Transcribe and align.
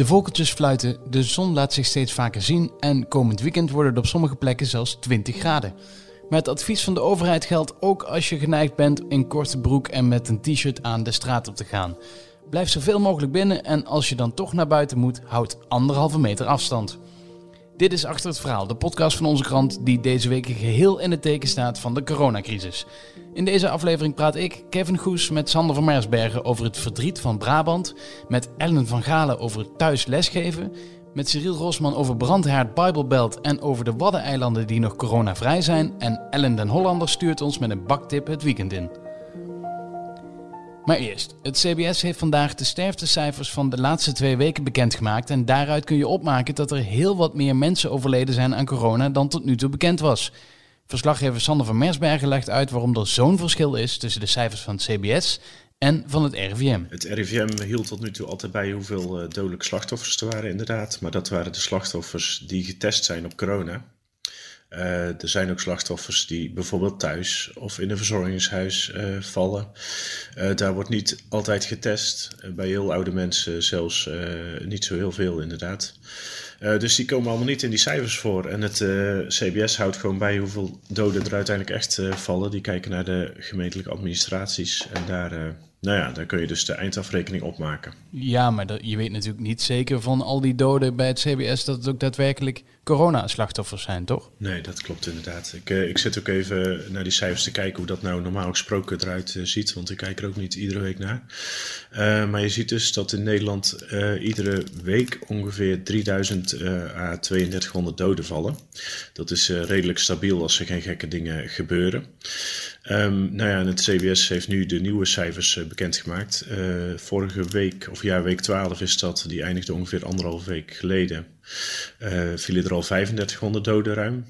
De 0.00 0.06
vogeltjes 0.06 0.52
fluiten, 0.52 0.96
de 1.10 1.22
zon 1.22 1.52
laat 1.52 1.72
zich 1.72 1.86
steeds 1.86 2.12
vaker 2.12 2.42
zien 2.42 2.72
en 2.78 3.08
komend 3.08 3.40
weekend 3.40 3.70
worden 3.70 3.92
het 3.92 4.00
op 4.00 4.06
sommige 4.06 4.36
plekken 4.36 4.66
zelfs 4.66 4.96
20 5.00 5.36
graden. 5.36 5.74
Het 6.30 6.48
advies 6.48 6.84
van 6.84 6.94
de 6.94 7.00
overheid 7.00 7.44
geldt 7.44 7.74
ook 7.80 8.02
als 8.02 8.28
je 8.28 8.38
geneigd 8.38 8.74
bent 8.74 9.02
in 9.08 9.26
korte 9.28 9.58
broek 9.58 9.88
en 9.88 10.08
met 10.08 10.28
een 10.28 10.40
t-shirt 10.40 10.82
aan 10.82 11.02
de 11.02 11.12
straat 11.12 11.48
op 11.48 11.56
te 11.56 11.64
gaan. 11.64 11.96
Blijf 12.50 12.68
zoveel 12.68 13.00
mogelijk 13.00 13.32
binnen 13.32 13.64
en 13.64 13.86
als 13.86 14.08
je 14.08 14.14
dan 14.14 14.34
toch 14.34 14.52
naar 14.52 14.66
buiten 14.66 14.98
moet, 14.98 15.20
houd 15.24 15.56
anderhalve 15.68 16.18
meter 16.18 16.46
afstand. 16.46 16.98
Dit 17.80 17.92
is 17.92 18.04
Achter 18.04 18.28
het 18.30 18.40
Verhaal, 18.40 18.66
de 18.66 18.74
podcast 18.74 19.16
van 19.16 19.26
onze 19.26 19.42
krant 19.42 19.78
die 19.86 20.00
deze 20.00 20.28
week 20.28 20.46
geheel 20.46 20.98
in 20.98 21.10
het 21.10 21.22
teken 21.22 21.48
staat 21.48 21.78
van 21.78 21.94
de 21.94 22.02
coronacrisis. 22.02 22.86
In 23.32 23.44
deze 23.44 23.68
aflevering 23.68 24.14
praat 24.14 24.36
ik, 24.36 24.64
Kevin 24.70 24.98
Goes, 24.98 25.30
met 25.30 25.50
Sander 25.50 25.74
van 25.74 25.84
Mersbergen 25.84 26.44
over 26.44 26.64
het 26.64 26.78
verdriet 26.78 27.20
van 27.20 27.38
Brabant, 27.38 27.94
met 28.28 28.50
Ellen 28.56 28.86
van 28.86 29.02
Galen 29.02 29.38
over 29.38 29.76
thuis 29.76 30.06
lesgeven, 30.06 30.72
met 31.14 31.28
Cyril 31.28 31.54
Rosman 31.54 31.94
over 31.94 32.16
brandhaard 32.16 32.74
Bijbelbelt 32.74 33.40
en 33.40 33.60
over 33.60 33.84
de 33.84 33.96
Waddeneilanden 33.96 34.66
die 34.66 34.80
nog 34.80 34.96
coronavrij 34.96 35.62
zijn 35.62 35.94
en 35.98 36.26
Ellen 36.30 36.54
den 36.54 36.68
Hollander 36.68 37.08
stuurt 37.08 37.40
ons 37.40 37.58
met 37.58 37.70
een 37.70 37.86
baktip 37.86 38.26
het 38.26 38.42
weekend 38.42 38.72
in. 38.72 39.09
Maar 40.90 40.98
eerst, 40.98 41.34
het 41.42 41.58
CBS 41.58 42.02
heeft 42.02 42.18
vandaag 42.18 42.54
de 42.54 42.64
sterftecijfers 42.64 43.50
van 43.50 43.70
de 43.70 43.80
laatste 43.80 44.12
twee 44.12 44.36
weken 44.36 44.64
bekendgemaakt. 44.64 45.30
En 45.30 45.44
daaruit 45.44 45.84
kun 45.84 45.96
je 45.96 46.06
opmaken 46.06 46.54
dat 46.54 46.70
er 46.70 46.78
heel 46.78 47.16
wat 47.16 47.34
meer 47.34 47.56
mensen 47.56 47.90
overleden 47.90 48.34
zijn 48.34 48.54
aan 48.54 48.64
corona 48.64 49.08
dan 49.08 49.28
tot 49.28 49.44
nu 49.44 49.56
toe 49.56 49.68
bekend 49.68 50.00
was. 50.00 50.32
Verslaggever 50.86 51.40
Sander 51.40 51.66
van 51.66 51.78
Mersbergen 51.78 52.28
legt 52.28 52.50
uit 52.50 52.70
waarom 52.70 52.96
er 52.96 53.06
zo'n 53.06 53.38
verschil 53.38 53.74
is 53.74 53.98
tussen 53.98 54.20
de 54.20 54.26
cijfers 54.26 54.60
van 54.60 54.74
het 54.74 54.84
CBS 54.84 55.40
en 55.78 56.04
van 56.06 56.22
het 56.22 56.32
RIVM. 56.32 56.80
Het 56.88 57.04
RIVM 57.04 57.62
hield 57.62 57.86
tot 57.86 58.00
nu 58.00 58.10
toe 58.10 58.26
altijd 58.26 58.52
bij 58.52 58.70
hoeveel 58.70 59.22
uh, 59.22 59.28
dodelijke 59.28 59.64
slachtoffers 59.64 60.20
er 60.20 60.28
waren, 60.28 60.50
inderdaad. 60.50 61.00
Maar 61.00 61.10
dat 61.10 61.28
waren 61.28 61.52
de 61.52 61.58
slachtoffers 61.58 62.44
die 62.46 62.64
getest 62.64 63.04
zijn 63.04 63.24
op 63.24 63.36
corona. 63.36 63.84
Uh, 64.70 65.22
er 65.22 65.28
zijn 65.28 65.50
ook 65.50 65.60
slachtoffers 65.60 66.26
die 66.26 66.50
bijvoorbeeld 66.50 67.00
thuis 67.00 67.50
of 67.54 67.78
in 67.78 67.90
een 67.90 67.96
verzorgingshuis 67.96 68.92
uh, 68.96 69.20
vallen. 69.20 69.66
Uh, 70.38 70.54
daar 70.54 70.74
wordt 70.74 70.88
niet 70.88 71.24
altijd 71.28 71.64
getest. 71.64 72.36
bij 72.54 72.66
heel 72.66 72.92
oude 72.92 73.12
mensen 73.12 73.62
zelfs 73.62 74.08
niet 74.64 74.84
zo 74.84 74.94
heel 74.94 75.12
veel, 75.12 75.40
inderdaad. 75.40 75.98
dus 76.58 76.94
die 76.96 77.04
komen 77.04 77.28
allemaal 77.28 77.46
niet 77.46 77.62
in 77.62 77.70
die 77.70 77.78
cijfers 77.78 78.18
voor. 78.18 78.46
En 78.46 78.62
het 78.62 78.84
CBS 79.28 79.76
houdt 79.76 79.96
gewoon 79.96 80.18
bij 80.18 80.38
hoeveel 80.38 80.80
doden 80.88 81.24
er 81.24 81.34
uiteindelijk 81.34 81.76
echt 81.76 82.00
vallen. 82.10 82.50
Die 82.50 82.60
kijken 82.60 82.90
naar 82.90 83.04
de 83.04 83.32
gemeentelijke 83.38 83.90
administraties 83.90 84.86
en 84.92 85.02
daar 85.06 85.54
nou 85.80 85.98
ja, 85.98 86.12
dan 86.12 86.26
kun 86.26 86.40
je 86.40 86.46
dus 86.46 86.64
de 86.64 86.72
eindafrekening 86.72 87.42
opmaken. 87.42 87.92
Ja, 88.10 88.50
maar 88.50 88.66
dat, 88.66 88.78
je 88.82 88.96
weet 88.96 89.10
natuurlijk 89.10 89.42
niet 89.42 89.62
zeker 89.62 90.00
van 90.00 90.22
al 90.22 90.40
die 90.40 90.54
doden 90.54 90.96
bij 90.96 91.06
het 91.06 91.20
CBS 91.20 91.64
dat 91.64 91.76
het 91.76 91.88
ook 91.88 92.00
daadwerkelijk 92.00 92.62
corona-slachtoffers 92.82 93.82
zijn, 93.82 94.04
toch? 94.04 94.30
Nee, 94.36 94.60
dat 94.60 94.82
klopt 94.82 95.06
inderdaad. 95.06 95.52
Ik, 95.56 95.70
uh, 95.70 95.88
ik 95.88 95.98
zit 95.98 96.18
ook 96.18 96.28
even 96.28 96.84
naar 96.88 97.02
die 97.02 97.12
cijfers 97.12 97.42
te 97.42 97.50
kijken 97.50 97.76
hoe 97.76 97.86
dat 97.86 98.02
nou 98.02 98.22
normaal 98.22 98.50
gesproken 98.50 99.00
eruit 99.00 99.34
uh, 99.34 99.44
ziet, 99.44 99.72
want 99.72 99.90
ik 99.90 99.96
kijk 99.96 100.20
er 100.20 100.26
ook 100.26 100.36
niet 100.36 100.54
iedere 100.54 100.80
week 100.80 100.98
naar. 100.98 101.22
Uh, 101.92 102.30
maar 102.30 102.40
je 102.40 102.48
ziet 102.48 102.68
dus 102.68 102.92
dat 102.92 103.12
in 103.12 103.22
Nederland 103.22 103.86
iedere 104.20 104.62
week 104.82 105.18
ongeveer 105.26 105.82
3000 105.82 106.62
à 106.96 107.18
3200 107.18 107.96
doden 107.96 108.24
vallen. 108.24 108.56
Dat 109.12 109.30
is 109.30 109.48
redelijk 109.48 109.98
stabiel 109.98 110.42
als 110.42 110.60
er 110.60 110.66
geen 110.66 110.82
gekke 110.82 111.08
dingen 111.08 111.48
gebeuren. 111.48 112.04
Um, 112.90 113.34
nou 113.34 113.50
ja, 113.50 113.60
en 113.60 113.66
het 113.66 113.80
CBS 113.80 114.28
heeft 114.28 114.48
nu 114.48 114.66
de 114.66 114.80
nieuwe 114.80 115.04
cijfers 115.04 115.60
bekendgemaakt. 115.68 116.46
Vorige 116.96 117.42
week, 117.42 117.88
of 117.90 118.02
ja, 118.02 118.22
week 118.22 118.40
12 118.40 118.80
is 118.80 118.98
dat, 118.98 119.24
die 119.28 119.42
eindigde 119.42 119.74
ongeveer 119.74 120.04
anderhalf 120.04 120.44
week 120.44 120.74
geleden. 120.74 121.26
Uh, 122.02 122.32
vielen 122.36 122.64
er 122.64 122.72
al 122.72 122.82
3500 122.82 123.64
doden 123.64 123.94
ruim. 123.94 124.24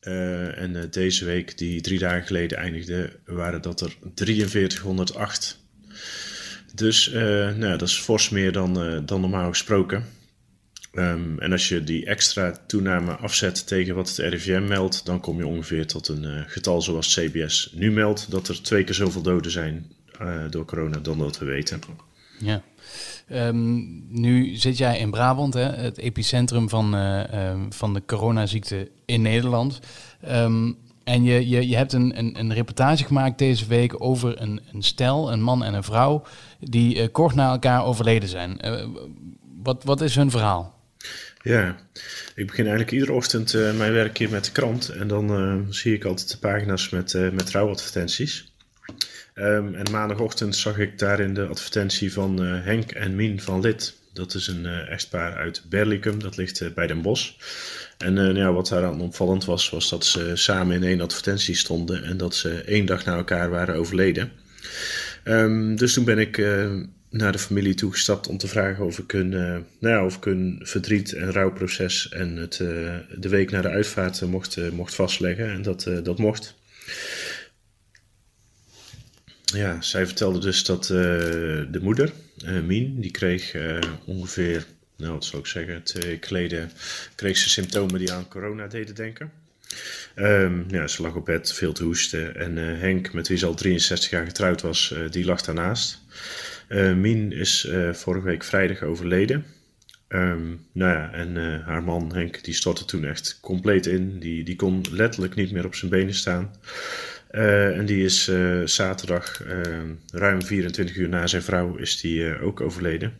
en 0.00 0.88
deze 0.90 1.24
week, 1.24 1.58
die 1.58 1.80
drie 1.80 1.98
dagen 1.98 2.26
geleden 2.26 2.58
eindigde, 2.58 3.10
waren 3.24 3.62
dat 3.62 3.80
er 3.80 3.96
4308. 4.14 5.58
Dus 6.74 7.10
nou, 7.56 7.76
dat 7.76 7.88
is 7.88 7.98
fors 7.98 8.28
meer 8.28 8.52
dan, 8.52 9.02
dan 9.06 9.20
normaal 9.20 9.48
gesproken. 9.48 10.04
Um, 10.92 11.38
en 11.38 11.52
als 11.52 11.68
je 11.68 11.84
die 11.84 12.06
extra 12.06 12.60
toename 12.66 13.12
afzet 13.12 13.66
tegen 13.66 13.94
wat 13.94 14.08
het 14.08 14.18
RIVM 14.18 14.64
meldt, 14.68 15.06
dan 15.06 15.20
kom 15.20 15.38
je 15.38 15.46
ongeveer 15.46 15.86
tot 15.86 16.08
een 16.08 16.44
getal 16.48 16.82
zoals 16.82 17.14
CBS 17.14 17.70
nu 17.74 17.90
meldt, 17.90 18.30
dat 18.30 18.48
er 18.48 18.62
twee 18.62 18.84
keer 18.84 18.94
zoveel 18.94 19.22
doden 19.22 19.50
zijn 19.50 19.92
door 20.50 20.64
corona 20.64 20.98
dan 20.98 21.18
dat 21.18 21.38
we 21.38 21.44
weten. 21.44 21.80
Ja. 22.40 22.62
Um, 23.32 24.04
nu 24.08 24.56
zit 24.56 24.78
jij 24.78 24.98
in 24.98 25.10
Brabant, 25.10 25.54
hè, 25.54 25.62
het 25.62 25.98
epicentrum 25.98 26.68
van, 26.68 26.94
uh, 26.94 27.50
um, 27.50 27.72
van 27.72 27.94
de 27.94 28.02
coronaziekte 28.06 28.90
in 29.04 29.22
Nederland. 29.22 29.78
Um, 30.30 30.76
en 31.04 31.24
je, 31.24 31.48
je, 31.48 31.68
je 31.68 31.76
hebt 31.76 31.92
een, 31.92 32.18
een, 32.18 32.38
een, 32.38 32.54
reportage 32.54 33.04
gemaakt 33.04 33.38
deze 33.38 33.66
week 33.66 34.02
over 34.02 34.40
een, 34.40 34.60
een 34.72 34.82
stel, 34.82 35.32
een 35.32 35.42
man 35.42 35.64
en 35.64 35.74
een 35.74 35.82
vrouw, 35.82 36.22
die 36.60 37.08
kort 37.08 37.34
na 37.34 37.50
elkaar 37.50 37.84
overleden 37.84 38.28
zijn. 38.28 38.60
wat, 39.62 39.84
wat 39.84 40.00
is 40.00 40.14
hun 40.14 40.30
verhaal? 40.30 40.78
Ja, 41.42 41.76
ik 42.34 42.46
begin 42.46 42.64
eigenlijk 42.64 42.92
iedere 42.92 43.12
ochtend 43.12 43.52
mijn 43.52 43.92
werk 43.92 44.18
hier 44.18 44.30
met 44.30 44.44
de 44.44 44.52
krant. 44.52 44.88
En 44.88 45.08
dan 45.08 45.66
zie 45.70 45.94
ik 45.94 46.04
altijd 46.04 46.30
de 46.30 46.38
pagina's 46.38 46.88
met, 46.88 47.12
met 47.32 47.46
trouwadvertenties. 47.46 48.49
Um, 49.40 49.74
en 49.74 49.90
maandagochtend 49.90 50.56
zag 50.56 50.78
ik 50.78 50.98
daarin 50.98 51.34
de 51.34 51.46
advertentie 51.46 52.12
van 52.12 52.40
Henk 52.40 52.90
en 52.90 53.14
Mien 53.14 53.40
van 53.40 53.60
Lid. 53.60 53.96
Dat 54.12 54.34
is 54.34 54.46
een 54.46 54.66
echtpaar 54.66 55.36
uit 55.36 55.62
Berlicum, 55.68 56.22
dat 56.22 56.36
ligt 56.36 56.74
bij 56.74 56.86
Den 56.86 57.02
Bosch. 57.02 57.30
En 57.98 58.12
nou 58.12 58.34
ja, 58.34 58.52
wat 58.52 58.68
daar 58.68 58.84
aan 58.84 59.00
opvallend 59.00 59.44
was, 59.44 59.70
was 59.70 59.90
dat 59.90 60.04
ze 60.04 60.30
samen 60.34 60.76
in 60.76 60.82
één 60.82 61.00
advertentie 61.00 61.54
stonden 61.54 62.04
en 62.04 62.16
dat 62.16 62.34
ze 62.34 62.62
één 62.62 62.86
dag 62.86 63.04
na 63.04 63.16
elkaar 63.16 63.50
waren 63.50 63.74
overleden. 63.74 64.32
Um, 65.24 65.76
dus 65.76 65.92
toen 65.92 66.04
ben 66.04 66.18
ik 66.18 66.36
naar 67.10 67.32
de 67.32 67.38
familie 67.38 67.74
toegestapt 67.74 68.28
om 68.28 68.38
te 68.38 68.48
vragen 68.48 68.84
of 68.84 68.98
ik 68.98 69.10
hun, 69.10 69.28
nou 69.28 69.64
ja, 69.80 70.04
of 70.04 70.26
ik 70.26 70.34
verdriet 70.58 71.12
en 71.12 71.32
rouwproces 71.32 72.08
en 72.08 72.36
het, 72.36 72.56
de 73.18 73.28
week 73.28 73.50
naar 73.50 73.62
de 73.62 73.68
uitvaart 73.68 74.20
mocht, 74.20 74.70
mocht 74.72 74.94
vastleggen. 74.94 75.50
En 75.50 75.62
dat, 75.62 75.90
dat 76.02 76.18
mocht. 76.18 76.58
Ja, 79.52 79.82
zij 79.82 80.06
vertelde 80.06 80.38
dus 80.38 80.64
dat 80.64 80.84
de 80.84 81.78
moeder, 81.80 82.12
Mien, 82.66 83.00
die 83.00 83.10
kreeg 83.10 83.56
ongeveer, 84.04 84.66
nou 84.96 85.12
wat 85.12 85.24
zou 85.24 85.42
ik 85.42 85.48
zeggen, 85.48 85.82
twee 85.82 86.06
weken 86.06 86.28
geleden 86.28 86.70
kreeg 87.14 87.36
ze 87.36 87.48
symptomen 87.48 87.98
die 87.98 88.12
aan 88.12 88.28
corona 88.28 88.66
deden 88.66 88.94
denken. 88.94 89.32
Um, 90.16 90.64
ja, 90.68 90.86
ze 90.86 91.02
lag 91.02 91.14
op 91.14 91.24
bed, 91.24 91.52
veel 91.52 91.72
te 91.72 91.84
hoesten. 91.84 92.36
En 92.36 92.56
Henk, 92.56 93.12
met 93.12 93.28
wie 93.28 93.38
ze 93.38 93.46
al 93.46 93.54
63 93.54 94.10
jaar 94.10 94.26
getrouwd 94.26 94.62
was, 94.62 94.94
die 95.10 95.24
lag 95.24 95.42
daarnaast. 95.42 96.00
Uh, 96.68 96.94
Mien 96.94 97.32
is 97.32 97.68
vorige 97.92 98.24
week 98.24 98.44
vrijdag 98.44 98.82
overleden. 98.82 99.44
Um, 100.08 100.66
nou 100.72 100.92
ja, 100.92 101.12
en 101.12 101.62
haar 101.62 101.82
man 101.82 102.14
Henk, 102.14 102.44
die 102.44 102.54
stortte 102.54 102.84
toen 102.84 103.04
echt 103.04 103.38
compleet 103.40 103.86
in. 103.86 104.18
Die, 104.18 104.44
die 104.44 104.56
kon 104.56 104.84
letterlijk 104.90 105.34
niet 105.34 105.52
meer 105.52 105.64
op 105.64 105.74
zijn 105.74 105.90
benen 105.90 106.14
staan. 106.14 106.50
En 107.30 107.86
die 107.86 108.04
is 108.04 108.32
zaterdag, 108.64 109.42
ruim 110.12 110.42
24 110.42 110.96
uur 110.96 111.08
na 111.08 111.26
zijn 111.26 111.42
vrouw, 111.42 111.76
is 111.76 112.00
die 112.00 112.40
ook 112.40 112.60
overleden. 112.60 113.12